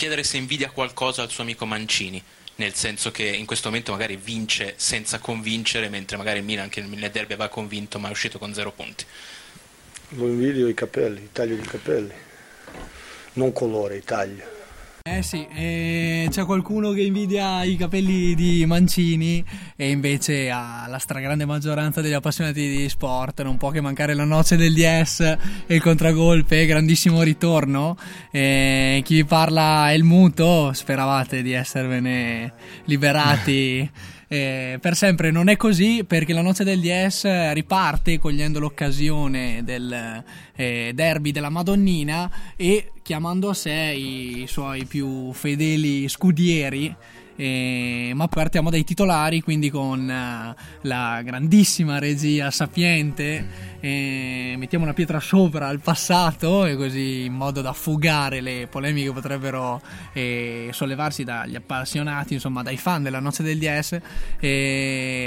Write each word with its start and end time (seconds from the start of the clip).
Chiedere 0.00 0.24
se 0.24 0.38
invidia 0.38 0.70
qualcosa 0.70 1.20
al 1.20 1.28
suo 1.28 1.42
amico 1.42 1.66
Mancini, 1.66 2.24
nel 2.54 2.72
senso 2.72 3.10
che 3.10 3.24
in 3.24 3.44
questo 3.44 3.68
momento 3.68 3.92
magari 3.92 4.16
vince 4.16 4.72
senza 4.76 5.18
convincere, 5.18 5.90
mentre 5.90 6.16
magari 6.16 6.38
il 6.38 6.44
Milan 6.46 6.70
che 6.70 6.80
nel 6.80 7.10
derby 7.10 7.34
aveva 7.34 7.50
convinto 7.50 7.98
ma 7.98 8.08
è 8.08 8.10
uscito 8.10 8.38
con 8.38 8.54
zero 8.54 8.72
punti. 8.72 9.04
Lo 10.14 10.26
invidio 10.26 10.68
i 10.68 10.72
capelli, 10.72 11.24
i 11.24 11.28
taglio 11.32 11.54
di 11.54 11.66
capelli. 11.66 12.14
Non 13.34 13.52
colore, 13.52 13.98
i 13.98 14.02
taglio. 14.02 14.59
Eh 15.02 15.22
sì, 15.22 15.46
eh, 15.54 16.28
c'è 16.30 16.44
qualcuno 16.44 16.90
che 16.90 17.00
invidia 17.00 17.64
i 17.64 17.76
capelli 17.76 18.34
di 18.34 18.66
Mancini 18.66 19.42
e 19.74 19.90
invece 19.90 20.50
ha 20.50 20.84
la 20.88 20.98
stragrande 20.98 21.46
maggioranza 21.46 22.02
degli 22.02 22.12
appassionati 22.12 22.68
di 22.68 22.88
sport. 22.90 23.40
Non 23.42 23.56
può 23.56 23.70
che 23.70 23.80
mancare 23.80 24.12
la 24.12 24.24
noce 24.24 24.56
del 24.56 24.74
DS 24.74 25.20
e 25.66 25.74
il 25.74 25.80
contragolpe, 25.80 26.66
grandissimo 26.66 27.22
ritorno. 27.22 27.96
Eh, 28.30 29.00
chi 29.02 29.14
vi 29.14 29.24
parla 29.24 29.90
è 29.90 29.94
il 29.94 30.04
muto, 30.04 30.72
speravate 30.74 31.40
di 31.40 31.52
esservene 31.52 32.52
liberati. 32.84 33.90
Eh, 34.32 34.78
per 34.80 34.94
sempre 34.94 35.32
non 35.32 35.48
è 35.48 35.56
così 35.56 36.04
perché 36.06 36.32
la 36.32 36.40
noce 36.40 36.62
del 36.62 36.78
DS 36.78 37.50
riparte 37.50 38.20
cogliendo 38.20 38.60
l'occasione 38.60 39.62
del 39.64 40.22
eh, 40.54 40.92
derby 40.94 41.32
della 41.32 41.48
Madonnina 41.48 42.30
e 42.54 42.92
chiamando 43.02 43.48
a 43.48 43.54
sé 43.54 43.72
i 43.72 44.44
suoi 44.46 44.84
più 44.84 45.32
fedeli 45.32 46.08
scudieri. 46.08 46.94
Eh, 47.34 48.12
ma 48.14 48.28
partiamo 48.28 48.70
dai 48.70 48.84
titolari, 48.84 49.40
quindi 49.40 49.68
con 49.68 50.00
uh, 50.00 50.54
la 50.82 51.22
grandissima 51.24 51.98
regia 51.98 52.52
sapiente. 52.52 53.69
Eh, 53.82 54.56
mettiamo 54.58 54.84
una 54.84 54.92
pietra 54.92 55.20
sopra 55.20 55.68
al 55.68 55.80
passato, 55.80 56.66
e 56.66 56.76
così 56.76 57.24
in 57.24 57.32
modo 57.32 57.62
da 57.62 57.72
fugare 57.72 58.42
le 58.42 58.66
polemiche 58.70 59.06
che 59.06 59.12
potrebbero 59.14 59.80
eh, 60.12 60.68
sollevarsi 60.70 61.24
dagli 61.24 61.56
appassionati, 61.56 62.34
insomma, 62.34 62.62
dai 62.62 62.76
fan 62.76 63.02
della 63.02 63.20
Noce 63.20 63.42
del 63.42 63.58
DS. 63.58 63.98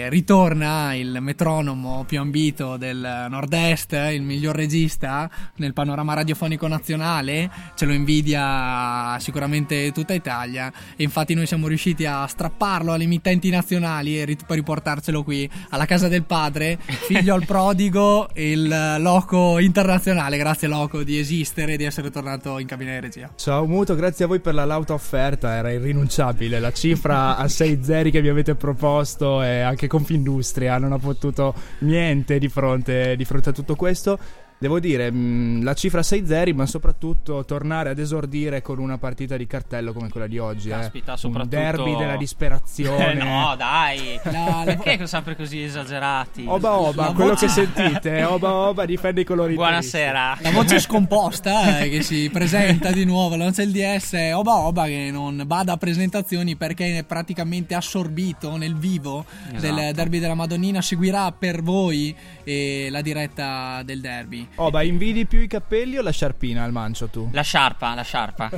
ritorna 0.10 0.94
il 0.94 1.18
metronomo 1.20 2.04
più 2.08 2.20
ambito 2.20 2.78
del 2.78 3.26
nord-est, 3.30 3.94
il 4.14 4.22
miglior 4.22 4.56
regista 4.56 5.30
nel 5.56 5.74
panorama 5.74 6.14
radiofonico 6.14 6.68
nazionale. 6.68 7.50
Ce 7.76 7.86
lo 7.86 7.94
invidia 7.94 9.18
sicuramente 9.20 9.92
tutta 9.92 10.14
Italia. 10.14 10.72
E 10.96 11.04
infatti, 11.04 11.34
noi 11.34 11.48
siamo 11.48 11.68
riusciti 11.68 12.06
a 12.06 12.28
strapparlo 12.28 12.94
alle 12.94 13.06
emittenti 13.06 13.50
nazionali 13.50 14.20
e 14.20 14.26
rit- 14.26 14.46
riportarcelo 14.48 15.24
qui 15.24 15.50
alla 15.70 15.86
casa 15.86 16.08
del 16.08 16.24
padre, 16.24 16.78
figlio 16.86 17.34
al 17.34 17.46
prodigo, 17.48 18.30
il 18.52 18.96
loco 19.00 19.60
internazionale. 19.60 20.38
Grazie 20.38 20.68
Loco 20.68 21.04
di 21.04 21.18
esistere 21.18 21.74
e 21.74 21.78
di 21.78 21.86
essere 21.86 22.10
tornato 22.10 22.60
in 22.60 22.68
cabina 22.68 22.92
di 22.92 23.00
regia. 23.00 23.32
Ciao 23.36 23.66
Muto, 23.66 23.96
grazie 23.96 24.26
a 24.26 24.28
voi 24.28 24.40
per 24.40 24.54
la 24.54 24.66
lauta 24.66 24.94
offerta, 24.94 25.56
era 25.56 25.72
irrinunciabile. 25.72 26.60
La 26.60 26.72
cifra 26.72 27.38
a 27.38 27.48
6 27.48 27.80
zeri 27.84 28.12
che 28.12 28.22
mi 28.22 28.28
avete 28.28 28.56
proposto 28.56 29.42
e 29.42 29.62
anche 29.62 29.88
Confindustria 29.88 30.78
non 30.78 30.92
ha 30.92 31.00
potuto 31.00 31.54
niente 31.80 32.38
di 32.40 32.50
fronte, 32.50 33.16
di 33.16 33.26
fronte 33.26 33.50
a 33.50 33.54
tutto 33.54 33.76
questo. 33.76 34.20
Devo 34.64 34.80
dire, 34.80 35.12
mh, 35.12 35.62
la 35.62 35.74
cifra 35.74 36.02
6 36.02 36.26
zeri, 36.26 36.54
ma 36.54 36.66
soprattutto 36.66 37.44
tornare 37.44 37.90
ad 37.90 38.00
esordire 38.00 38.62
con 38.62 38.80
una 38.80 38.98
partita 38.98 39.36
di 39.36 39.46
cartello 39.46 39.92
come 39.92 40.08
quella 40.08 40.26
di 40.26 40.38
oggi. 40.38 40.70
Caspita, 40.70 41.16
eh. 41.16 41.18
soprattutto... 41.18 41.58
Un 41.58 41.62
derby 41.62 41.98
della 41.98 42.16
disperazione. 42.16 43.02
Eh, 43.14 43.14
no, 43.16 43.56
dai. 43.58 44.18
No, 44.24 44.62
perché 44.64 44.94
sono 44.94 45.08
sempre 45.08 45.36
così 45.36 45.62
esagerati? 45.62 46.46
Oba 46.48 46.80
oba, 46.80 47.08
La 47.08 47.12
quello 47.12 47.32
voce- 47.32 47.48
che 47.48 47.52
sentite, 47.52 48.24
oba 48.24 48.54
oba 48.54 48.86
difende 48.86 49.20
i 49.20 49.24
colori. 49.26 49.56
Buonasera. 49.56 50.38
La 50.40 50.52
voce 50.52 50.80
scomposta 50.80 51.80
eh, 51.80 51.90
che 51.90 52.02
si 52.02 52.30
presenta 52.32 52.92
di 52.92 53.04
nuovo, 53.04 53.36
la 53.36 53.44
noce 53.44 53.66
del 53.66 53.74
DS 53.74 54.14
è 54.14 54.34
Oba 54.34 54.60
Oba 54.60 54.86
che 54.86 55.10
non 55.12 55.44
bada 55.46 55.74
a 55.74 55.78
presentazioni 55.78 56.56
perché 56.56 57.00
è 57.00 57.04
praticamente 57.04 57.76
assorbito 57.76 58.56
nel 58.56 58.76
vivo 58.76 59.26
del 59.50 59.78
Esatto. 59.78 59.92
derby 59.92 60.20
della 60.20 60.36
Madonnina, 60.36 60.82
seguirà 60.82 61.34
per 61.34 61.62
voi 61.62 62.16
eh, 62.46 62.88
la 62.90 63.02
diretta 63.02 63.82
del 63.84 64.00
derby. 64.00 64.48
Oba, 64.56 64.84
invidi 64.84 65.26
più 65.26 65.40
i 65.40 65.48
capelli 65.48 65.98
o 65.98 66.04
la 66.04 66.12
sciarpina 66.12 66.64
al 66.64 66.72
mancio 66.72 67.08
tu? 67.08 67.28
La 67.32 67.42
sciarpa, 67.42 67.96
la 67.96 68.04
sciarpa. 68.04 68.52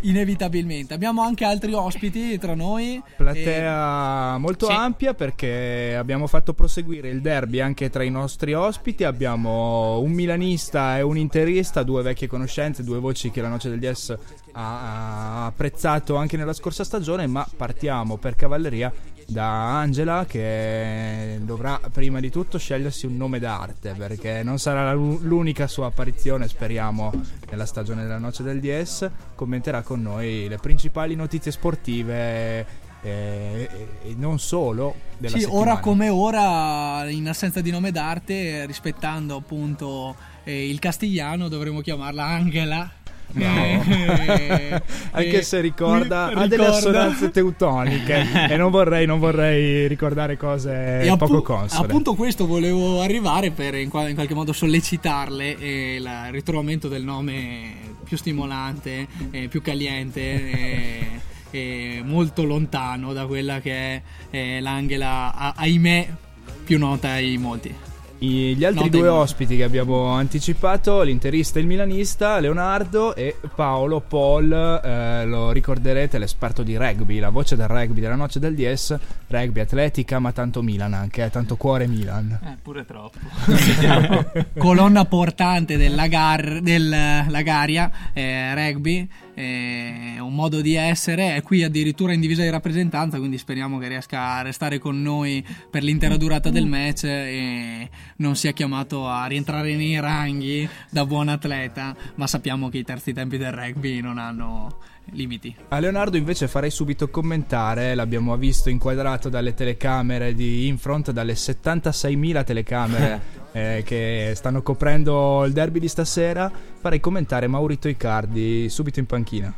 Inevitabilmente. 0.00 0.94
Abbiamo 0.94 1.22
anche 1.22 1.44
altri 1.44 1.72
ospiti 1.72 2.38
tra 2.38 2.54
noi. 2.54 3.00
Platea 3.16 4.36
molto 4.38 4.66
Sì. 4.66 4.72
ampia 4.72 5.14
perché 5.14 5.94
abbiamo 5.96 6.26
fatto 6.26 6.54
proseguire 6.54 7.08
il 7.08 7.20
derby 7.20 7.60
anche 7.60 7.88
tra 7.88 8.02
i 8.02 8.10
nostri 8.10 8.52
ospiti. 8.52 9.04
Abbiamo 9.04 10.00
un 10.00 10.10
milanista 10.10 10.98
e 10.98 11.02
un 11.02 11.16
interista, 11.16 11.84
due 11.84 12.02
vecchie 12.02 12.26
conoscenze, 12.26 12.82
due 12.82 12.98
voci 12.98 13.30
che 13.30 13.40
la 13.40 13.48
Noce 13.48 13.68
del 13.68 13.78
DS 13.78 14.16
ha, 14.52 15.44
ha 15.44 15.46
apprezzato 15.46 16.16
anche 16.16 16.36
nella 16.36 16.52
scorsa 16.52 16.82
stagione. 16.82 17.28
Ma 17.28 17.46
partiamo 17.56 18.16
per 18.16 18.34
cavalleria 18.34 18.92
da 19.32 19.78
Angela 19.78 20.24
che 20.28 21.38
dovrà 21.42 21.80
prima 21.90 22.20
di 22.20 22.30
tutto 22.30 22.58
scegliersi 22.58 23.06
un 23.06 23.16
nome 23.16 23.38
d'arte 23.38 23.94
perché 23.96 24.42
non 24.42 24.58
sarà 24.58 24.92
l'u- 24.92 25.18
l'unica 25.22 25.66
sua 25.66 25.86
apparizione, 25.86 26.46
speriamo, 26.48 27.10
nella 27.50 27.66
stagione 27.66 28.02
della 28.02 28.18
Noce 28.18 28.42
del 28.42 28.60
DS. 28.60 29.10
Commenterà 29.34 29.82
con 29.82 30.02
noi 30.02 30.46
le 30.48 30.58
principali 30.58 31.14
notizie 31.16 31.50
sportive 31.50 32.14
e, 32.14 32.66
e- 33.02 33.68
e 34.04 34.14
non 34.16 34.38
solo 34.38 34.94
della 35.18 35.36
Sì, 35.36 35.42
settimana. 35.44 35.70
ora 35.72 35.78
come 35.80 36.08
ora, 36.08 37.10
in 37.10 37.28
assenza 37.28 37.60
di 37.60 37.70
nome 37.70 37.90
d'arte, 37.90 38.60
eh, 38.62 38.66
rispettando 38.66 39.36
appunto 39.36 40.14
eh, 40.44 40.68
il 40.68 40.78
castigliano, 40.78 41.48
dovremmo 41.48 41.80
chiamarla 41.80 42.24
Angela. 42.24 42.90
Eh, 44.32 44.82
Anche 45.12 45.38
eh, 45.38 45.42
se 45.42 45.60
ricorda, 45.60 46.28
qui- 46.32 46.34
ha 46.42 46.46
delle 46.46 46.64
ricorda- 46.64 46.76
assonanze 46.76 47.30
teutoniche 47.30 48.26
e 48.50 48.56
non 48.56 48.70
vorrei, 48.70 49.06
non 49.06 49.18
vorrei 49.18 49.86
ricordare 49.88 50.36
cose 50.36 51.00
E 51.02 51.08
appu- 51.08 51.26
poco 51.26 51.42
console. 51.42 51.84
Appunto 51.86 52.14
questo 52.14 52.46
volevo 52.46 53.00
arrivare 53.00 53.50
per 53.50 53.74
in, 53.74 53.88
qua- 53.88 54.08
in 54.08 54.14
qualche 54.14 54.34
modo 54.34 54.52
sollecitarle 54.52 55.58
e 55.58 55.98
la- 56.00 56.26
il 56.28 56.32
ritrovamento 56.32 56.88
del 56.88 57.02
nome 57.04 57.74
più 58.04 58.16
stimolante, 58.16 59.06
eh, 59.30 59.48
più 59.48 59.60
caliente 59.62 60.20
e, 60.20 61.06
e 61.50 62.02
molto 62.04 62.44
lontano 62.44 63.12
da 63.12 63.26
quella 63.26 63.60
che 63.60 63.72
è 63.72 64.02
eh, 64.30 64.60
l'Angela, 64.60 65.54
ahimè, 65.56 66.08
più 66.64 66.78
nota 66.78 67.10
ai 67.10 67.36
molti. 67.38 67.74
I- 68.22 68.54
Gli 68.56 68.64
altri 68.64 68.84
No, 68.84 68.88
due 68.98 69.08
ospiti 69.08 69.56
che 69.56 69.64
abbiamo 69.64 70.06
anticipato, 70.10 71.02
l'interista 71.02 71.58
e 71.58 71.62
il 71.62 71.66
milanista, 71.66 72.38
Leonardo 72.38 73.16
e 73.16 73.36
Paolo 73.54 73.98
Paul, 74.00 74.52
eh, 74.52 75.24
lo 75.26 75.50
ricorderete, 75.50 76.18
l'esperto 76.18 76.62
di 76.62 76.76
rugby, 76.76 77.18
la 77.18 77.30
voce 77.30 77.56
del 77.56 77.66
rugby 77.66 78.00
della 78.00 78.14
noce 78.14 78.38
del 78.38 78.54
DS, 78.54 78.96
rugby 79.26 79.58
atletica, 79.60 80.20
ma 80.20 80.30
tanto 80.30 80.62
Milan 80.62 80.94
anche, 80.94 81.24
eh, 81.24 81.30
tanto 81.30 81.56
cuore 81.56 81.88
Milan. 81.88 82.38
Eh, 82.44 82.56
pure 82.62 82.84
troppo. 82.84 83.18
colonna 84.56 85.04
portante 85.04 85.76
del, 85.76 85.94
lagar, 85.94 86.60
del 86.60 86.88
Lagaria 86.88 87.90
eh, 88.12 88.54
rugby 88.54 89.08
eh, 89.34 90.16
un 90.18 90.34
modo 90.34 90.60
di 90.60 90.74
essere 90.74 91.36
è 91.36 91.42
qui 91.42 91.62
addirittura 91.62 92.12
in 92.12 92.20
divisa 92.20 92.42
di 92.42 92.50
rappresentanza 92.50 93.18
quindi 93.18 93.38
speriamo 93.38 93.78
che 93.78 93.88
riesca 93.88 94.34
a 94.34 94.42
restare 94.42 94.78
con 94.78 95.00
noi 95.00 95.44
per 95.70 95.82
l'intera 95.82 96.16
durata 96.16 96.50
del 96.50 96.66
match 96.66 97.04
e 97.04 97.88
non 98.16 98.36
sia 98.36 98.52
chiamato 98.52 99.08
a 99.08 99.24
rientrare 99.26 99.74
nei 99.74 99.98
ranghi 100.00 100.68
da 100.90 101.06
buon 101.06 101.28
atleta 101.28 101.96
ma 102.16 102.26
sappiamo 102.26 102.68
che 102.68 102.78
i 102.78 102.84
terzi 102.84 103.12
tempi 103.12 103.38
del 103.38 103.52
rugby 103.52 104.00
non 104.00 104.18
hanno 104.18 104.78
limiti 105.10 105.54
A 105.68 105.78
Leonardo 105.78 106.16
invece 106.16 106.48
farei 106.48 106.70
subito 106.70 107.08
commentare, 107.08 107.94
l'abbiamo 107.94 108.36
visto 108.36 108.70
inquadrato 108.70 109.28
dalle 109.28 109.54
telecamere 109.54 110.34
di 110.34 110.66
Infront, 110.66 111.10
dalle 111.10 111.34
76.000 111.34 112.44
telecamere 112.44 113.20
eh, 113.52 113.82
che 113.84 114.32
stanno 114.34 114.62
coprendo 114.62 115.44
il 115.44 115.52
derby 115.52 115.80
di 115.80 115.88
stasera, 115.88 116.50
farei 116.80 117.00
commentare 117.00 117.46
Maurito 117.46 117.88
Icardi 117.88 118.68
subito 118.68 119.00
in 119.00 119.06
panchina. 119.06 119.54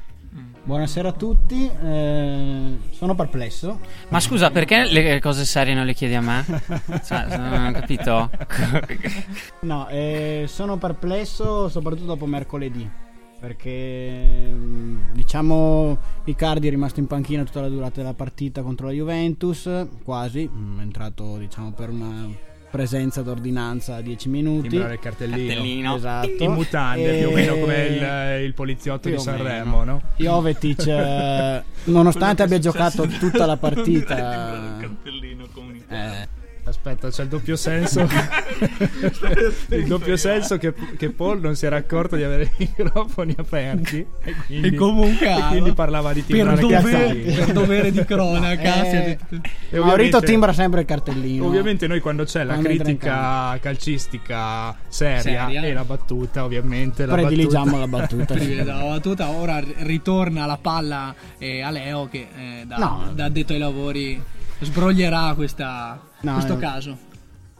Buonasera 0.66 1.10
a 1.10 1.12
tutti, 1.12 1.70
eh, 1.70 2.78
sono 2.90 3.14
perplesso. 3.14 3.80
Ma 4.08 4.18
scusa, 4.18 4.50
perché 4.50 4.86
le 4.86 5.20
cose 5.20 5.44
serie 5.44 5.74
non 5.74 5.84
le 5.84 5.92
chiedi 5.92 6.14
a 6.14 6.22
me? 6.22 6.42
Cioè, 7.04 7.36
non 7.36 7.66
ho 7.66 7.72
capito. 7.72 8.30
No, 9.60 9.88
eh, 9.88 10.44
sono 10.48 10.78
perplesso 10.78 11.68
soprattutto 11.68 12.06
dopo 12.06 12.24
mercoledì. 12.24 12.88
Perché 13.38 14.50
mm, 14.52 15.12
diciamo 15.12 15.98
Icardi 16.24 16.66
è 16.66 16.70
rimasto 16.70 17.00
in 17.00 17.06
panchina 17.06 17.44
tutta 17.44 17.60
la 17.60 17.68
durata 17.68 18.00
della 18.00 18.14
partita 18.14 18.62
contro 18.62 18.86
la 18.86 18.92
Juventus, 18.92 19.68
quasi, 20.02 20.48
mm, 20.50 20.78
è 20.78 20.82
entrato 20.82 21.36
diciamo 21.36 21.72
per 21.72 21.90
una 21.90 22.52
presenza 22.74 23.22
d'ordinanza 23.22 23.94
a 23.94 24.00
10 24.00 24.28
minuti. 24.28 24.68
Timbrare 24.68 24.94
il 24.94 24.98
cartellino. 24.98 25.46
Cartellino. 25.46 25.94
Esatto. 25.94 26.42
In 26.42 26.52
mutande, 26.52 27.16
E- 27.16 27.18
più 27.20 27.28
o 27.28 27.32
meno 27.32 27.56
come 27.56 27.86
il, 27.86 28.44
il 28.46 28.54
poliziotto 28.54 29.08
più 29.08 29.16
di 29.16 29.22
Sanremo, 29.22 29.84
no? 29.84 30.02
Jovetic, 30.16 30.86
eh, 30.86 31.62
nonostante 31.84 32.42
abbia 32.42 32.58
giocato 32.58 33.06
tutta 33.06 33.46
la 33.46 33.56
partita, 33.58 34.76
cartellino 34.80 35.46
eh, 35.88 36.28
Aspetta, 36.66 37.10
c'è 37.10 37.22
il 37.24 37.28
doppio 37.28 37.56
senso. 37.56 38.08
il 39.68 39.84
doppio 39.86 40.16
senso 40.16 40.56
che, 40.56 40.72
che 40.96 41.10
Paul 41.10 41.40
non 41.40 41.54
si 41.56 41.66
era 41.66 41.76
accorto 41.76 42.16
di 42.16 42.22
avere 42.22 42.50
i 42.58 42.70
microfoni 42.76 43.34
aperti. 43.36 44.04
E, 44.22 44.34
quindi, 44.46 44.68
E 44.68 44.74
comunque 44.74 45.26
e 45.30 45.42
quindi 45.48 45.72
parlava 45.72 46.12
di 46.12 46.22
per 46.22 46.36
timbrare 46.36 46.60
dovere, 46.60 46.80
cartellini. 46.82 47.34
per 47.34 47.52
dovere 47.52 47.90
di 47.92 48.04
cronaca 48.04 48.82
Eh, 48.84 49.18
E 49.70 49.78
Maurito 49.78 50.20
timbra 50.20 50.52
sempre 50.52 50.80
il 50.80 50.86
cartellino. 50.86 51.44
Ovviamente 51.46 51.86
noi 51.86 52.00
quando 52.00 52.24
c'è 52.24 52.44
la 52.44 52.56
critica 52.58 53.58
calcistica 53.60 54.74
seria, 54.88 55.20
Seria. 55.46 55.62
e 55.62 55.72
la 55.72 55.84
battuta, 55.84 56.44
ovviamente 56.44 57.04
la 57.06 57.12
prediligiamo 57.14 57.86
battuta- 57.86 58.16
la 58.24 58.36
battuta. 58.38 58.64
la 58.64 58.84
battuta 58.88 59.28
ora 59.30 59.62
ritorna 59.78 60.46
la 60.46 60.56
palla 60.60 61.14
eh, 61.38 61.60
a 61.60 61.70
Leo 61.70 62.08
che 62.10 62.26
eh, 62.34 62.64
da, 62.66 62.76
No. 62.76 63.10
da 63.14 63.24
addetto 63.26 63.52
ai 63.52 63.58
lavori 63.58 64.22
sbroglierà 64.60 65.32
questa- 65.34 66.00
No, 66.20 66.32
questo 66.34 66.54
eh. 66.54 66.58
caso. 66.58 66.96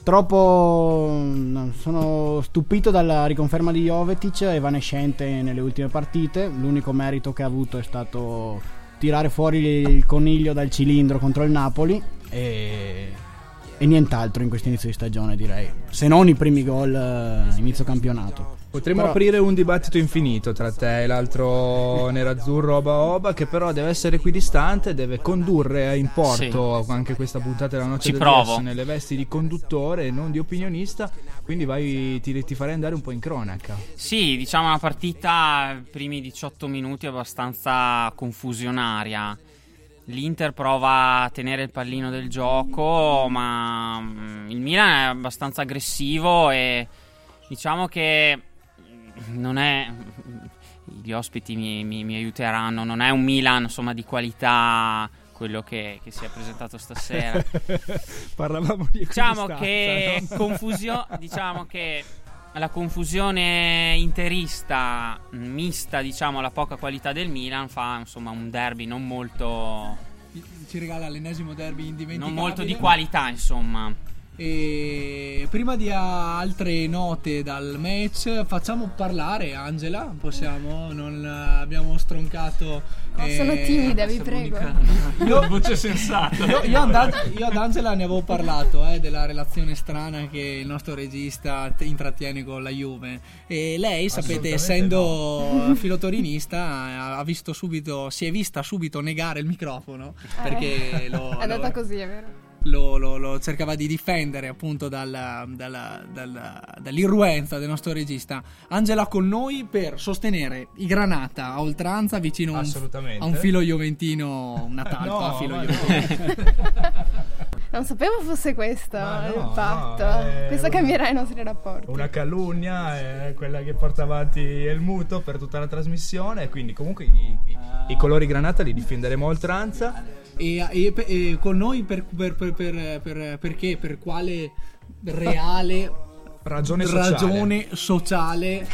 Troppo 0.02 1.08
no, 1.32 1.72
sono 1.78 2.40
stupito 2.42 2.90
dalla 2.90 3.24
riconferma 3.26 3.72
di 3.72 3.84
Jovetic, 3.84 4.42
evanescente 4.42 5.26
nelle 5.42 5.60
ultime 5.60 5.88
partite. 5.88 6.46
L'unico 6.46 6.92
merito 6.92 7.32
che 7.32 7.42
ha 7.42 7.46
avuto 7.46 7.78
è 7.78 7.82
stato 7.82 8.60
tirare 8.98 9.30
fuori 9.30 9.58
il 9.64 10.04
coniglio 10.04 10.52
dal 10.52 10.68
cilindro 10.70 11.18
contro 11.18 11.42
il 11.42 11.50
Napoli 11.50 12.02
e, 12.28 13.12
e 13.78 13.86
nient'altro 13.86 14.42
in 14.42 14.50
questo 14.50 14.68
inizio 14.68 14.88
di 14.88 14.94
stagione, 14.94 15.36
direi. 15.36 15.70
Se 15.88 16.06
non 16.06 16.28
i 16.28 16.34
primi 16.34 16.62
gol 16.64 16.94
eh, 16.94 17.58
inizio 17.58 17.84
campionato. 17.84 18.56
Potremmo 18.74 19.02
Però- 19.02 19.12
aprire 19.12 19.38
un 19.38 19.54
dibattito 19.54 19.98
infinito 19.98 20.50
tra 20.50 20.72
te 20.72 21.04
e 21.04 21.06
l'altro 21.06 22.10
nerazzurro 22.10 22.74
Oba 22.74 22.94
Oba 22.94 23.32
che 23.32 23.46
però 23.46 23.70
deve 23.70 23.88
essere 23.88 24.16
equidistante, 24.16 24.94
deve 24.94 25.20
condurre 25.20 25.96
in 25.96 26.10
porto 26.12 26.84
anche 26.88 27.14
questa 27.14 27.38
puntata 27.38 27.76
della 27.76 27.86
noce 27.86 28.06
Ci 28.06 28.10
del 28.10 28.18
provo. 28.18 28.58
Nelle 28.58 28.82
vesti 28.82 29.14
di 29.14 29.28
conduttore 29.28 30.06
e 30.06 30.10
non 30.10 30.32
di 30.32 30.40
opinionista, 30.40 31.08
quindi 31.44 31.64
vai, 31.64 32.18
ti, 32.20 32.42
ti 32.42 32.54
farei 32.56 32.74
andare 32.74 32.96
un 32.96 33.00
po' 33.00 33.12
in 33.12 33.20
cronaca. 33.20 33.76
Sì, 33.94 34.36
diciamo 34.36 34.66
una 34.66 34.78
partita, 34.80 35.80
i 35.80 35.88
primi 35.88 36.20
18 36.20 36.66
minuti 36.66 37.06
abbastanza 37.06 38.10
confusionaria. 38.16 39.38
L'Inter 40.06 40.50
prova 40.50 41.20
a 41.20 41.30
tenere 41.30 41.62
il 41.62 41.70
pallino 41.70 42.10
del 42.10 42.28
gioco, 42.28 43.28
ma 43.30 44.00
mm, 44.00 44.50
il 44.50 44.58
Milan 44.58 44.88
è 44.88 45.04
abbastanza 45.04 45.62
aggressivo 45.62 46.50
e 46.50 46.88
diciamo 47.46 47.86
che 47.86 48.40
non 49.28 49.56
è 49.58 49.90
gli 51.02 51.12
ospiti 51.12 51.56
mi, 51.56 51.84
mi- 51.84 52.04
mi 52.04 52.14
aiuteranno, 52.16 52.84
non 52.84 53.00
è 53.00 53.10
un 53.10 53.22
Milan 53.22 53.62
insomma 53.64 53.94
di 53.94 54.04
qualità 54.04 55.08
quello 55.32 55.62
che, 55.62 56.00
che 56.02 56.10
si 56.10 56.24
è 56.24 56.28
presentato 56.28 56.78
stasera. 56.78 57.42
Parlavamo 58.36 58.88
di 58.90 59.00
Diciamo 59.00 59.46
che, 59.46 60.24
no? 60.30 60.36
confusio- 60.36 61.06
diciamo 61.18 61.66
che 61.66 62.04
la 62.56 62.68
confusione 62.68 63.94
interista 63.96 65.18
mista 65.30 66.00
diciamo 66.02 66.38
alla 66.38 66.50
poca 66.52 66.76
qualità 66.76 67.12
del 67.12 67.28
Milan 67.28 67.68
fa 67.68 67.96
insomma 67.98 68.30
un 68.30 68.48
derby 68.48 68.84
non 68.86 69.04
molto, 69.04 69.96
Ci 70.68 70.78
regala 70.78 71.08
l'ennesimo 71.08 71.52
derby 71.52 71.88
indimenticabile. 71.88 72.32
non 72.32 72.32
molto 72.32 72.62
di 72.62 72.76
qualità 72.76 73.28
insomma 73.28 73.92
E 74.36 75.46
prima 75.48 75.76
di 75.76 75.90
altre 75.92 76.88
note 76.88 77.44
dal 77.44 77.76
match, 77.78 78.44
facciamo 78.46 78.90
parlare 78.96 79.54
Angela. 79.54 80.12
Possiamo? 80.18 80.92
Non 80.92 81.24
eh, 81.24 81.60
abbiamo 81.62 81.96
stroncato. 81.98 82.82
No, 83.16 83.28
sono 83.28 83.52
eh, 83.52 83.62
timida, 83.64 84.06
vi 84.06 84.18
prego. 84.18 84.58
Io, 85.24 85.46
Voce 85.46 85.76
sensata. 85.76 86.44
io, 86.46 86.62
io 86.64 86.80
and- 86.80 87.32
io 87.38 87.46
ad 87.46 87.56
Angela 87.56 87.94
ne 87.94 88.02
avevo 88.02 88.22
parlato 88.22 88.84
eh, 88.88 88.98
della 88.98 89.24
relazione 89.24 89.76
strana 89.76 90.26
che 90.26 90.40
il 90.40 90.66
nostro 90.66 90.96
regista 90.96 91.70
t- 91.70 91.82
intrattiene 91.82 92.42
con 92.42 92.60
la 92.64 92.70
Juve. 92.70 93.20
E 93.46 93.76
lei, 93.78 94.08
sapete, 94.08 94.52
essendo 94.54 95.72
filotorinista, 95.76 96.58
ha 96.60 97.18
ha 97.18 97.22
visto 97.22 97.52
subito, 97.52 98.10
si 98.10 98.26
è 98.26 98.32
vista 98.32 98.62
subito 98.64 99.00
negare 99.00 99.38
il 99.38 99.46
microfono 99.46 100.14
perché 100.42 101.06
lo, 101.08 101.30
È 101.38 101.42
andata 101.42 101.68
lo- 101.68 101.72
così, 101.72 101.94
è 101.96 102.06
vero? 102.08 102.43
Lo, 102.64 102.96
lo- 102.96 103.16
lo 103.16 103.38
cercava 103.40 103.74
di 103.74 103.86
difendere 103.86 104.48
appunto 104.48 104.88
dalla- 104.88 105.44
dalla- 105.48 106.02
dalla- 106.10 106.62
dall'irruenza 106.80 107.58
del 107.58 107.68
nostro 107.68 107.92
regista. 107.92 108.42
Angela 108.68 109.06
con 109.06 109.28
noi 109.28 109.66
per 109.70 110.00
sostenere 110.00 110.68
i 110.76 110.86
Granata 110.86 111.52
a 111.52 111.60
oltranza 111.60 112.18
vicino 112.18 112.56
a 112.56 112.60
un, 112.60 113.16
a 113.18 113.24
un 113.24 113.34
filo 113.34 113.60
juventino, 113.60 114.64
una 114.68 114.82
talpa 114.82 115.04
No, 115.28 115.34
filo 115.36 115.56
juventino. 115.62 116.32
Non 117.74 117.84
sapevo 117.84 118.20
fosse 118.22 118.54
questo 118.54 118.96
Ma 118.96 119.26
no, 119.26 119.34
il 119.34 119.50
fatto. 119.52 120.04
no, 120.04 120.46
questo 120.46 120.66
un- 120.66 120.72
cambierà 120.72 121.08
i 121.08 121.12
nostri 121.12 121.42
rapporti. 121.42 121.90
Una 121.90 122.08
calunnia 122.08 122.96
è 123.26 123.34
quella 123.34 123.62
che 123.62 123.74
porta 123.74 124.04
avanti 124.04 124.38
il 124.38 124.78
muto 124.78 125.20
per 125.22 125.38
tutta 125.38 125.58
la 125.58 125.66
trasmissione. 125.66 126.48
Quindi, 126.48 126.72
comunque, 126.72 127.04
i, 127.06 127.36
i- 127.46 127.58
i 127.88 127.96
colori 127.96 128.26
granata 128.26 128.62
li 128.62 128.72
difenderemo 128.72 129.26
a 129.26 129.28
oltranza. 129.28 130.04
E, 130.36 130.56
e- 130.70 130.92
e 130.96 131.38
con 131.40 131.56
noi 131.56 131.82
per, 131.82 132.04
per- 132.04 132.34
per- 132.34 132.52
per- 132.52 133.00
per- 133.00 133.38
perché? 133.38 133.76
Per 133.76 133.98
quale 133.98 134.52
reale 135.04 135.92
Ragione 136.42 136.84
sociale. 136.84 137.10
ragione 137.10 137.66
sociale? 137.72 138.66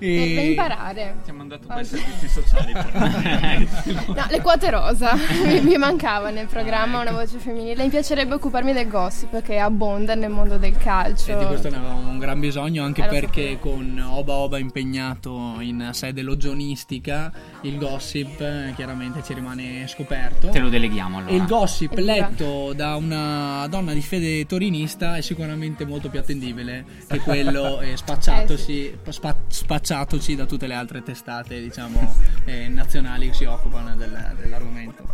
E- 0.00 0.32
per 0.34 0.44
imparare. 0.44 1.14
Ti 1.24 1.30
ha 1.30 1.32
mandato 1.34 1.66
per 1.66 1.84
servizi 1.86 2.28
sociali. 2.28 2.72
No, 4.10 4.26
le 4.28 4.40
quote 4.40 4.70
rosa. 4.70 5.14
mi, 5.44 5.60
mi 5.60 5.76
mancava 5.76 6.30
nel 6.30 6.46
programma 6.46 7.00
una 7.00 7.12
voce 7.12 7.38
femminile. 7.38 7.82
Mi 7.84 7.88
piacerebbe 7.90 8.34
occuparmi 8.34 8.72
del 8.72 8.88
gossip 8.88 9.40
che 9.42 9.58
abbonda 9.58 10.14
nel 10.14 10.30
mondo 10.30 10.56
del 10.56 10.76
calcio. 10.76 11.32
E 11.32 11.38
di 11.38 11.44
questo 11.46 11.68
ne 11.70 11.76
avevamo 11.76 12.08
un 12.08 12.18
gran 12.18 12.40
bisogno 12.40 12.84
anche 12.84 13.02
Eh, 13.02 13.04
lo 13.04 13.10
perché 13.10 13.42
sapevo. 13.52 13.58
con 13.76 14.04
Oba 14.10 14.32
Oba 14.34 14.58
impegnato 14.58 15.56
in 15.60 15.90
sede 15.92 16.22
logionistica 16.22 17.32
il 17.62 17.78
gossip 17.78 18.40
eh, 18.40 18.72
chiaramente 18.74 19.22
ci 19.22 19.34
rimane 19.34 19.86
scoperto. 19.86 20.48
te 20.48 20.58
lo 20.58 20.68
deleghiamo 20.68 21.18
allora 21.18 21.32
E 21.32 21.36
il 21.36 21.46
gossip 21.46 21.92
Evviva. 21.92 22.12
letto 22.28 22.72
da 22.74 22.96
una 22.96 23.66
donna 23.68 23.92
di 23.92 24.00
fede 24.02 24.46
torinista 24.46 25.16
è 25.16 25.20
sicuramente 25.20 25.84
molto 25.84 26.08
più 26.08 26.18
attendibile 26.18 26.84
che 27.06 27.18
quello 27.20 27.80
eh, 27.80 27.96
spacciatosi, 27.98 28.98
spa- 29.08 29.36
spacciatoci 29.90 30.36
da 30.36 30.46
tutte 30.46 30.68
le 30.68 30.74
altre 30.74 31.02
testate 31.02 31.60
diciamo 31.60 32.14
eh, 32.44 32.68
nazionali 32.68 33.28
che 33.28 33.34
si 33.34 33.44
occupano 33.44 33.96
del- 33.96 34.36
dell'argomento. 34.40 35.04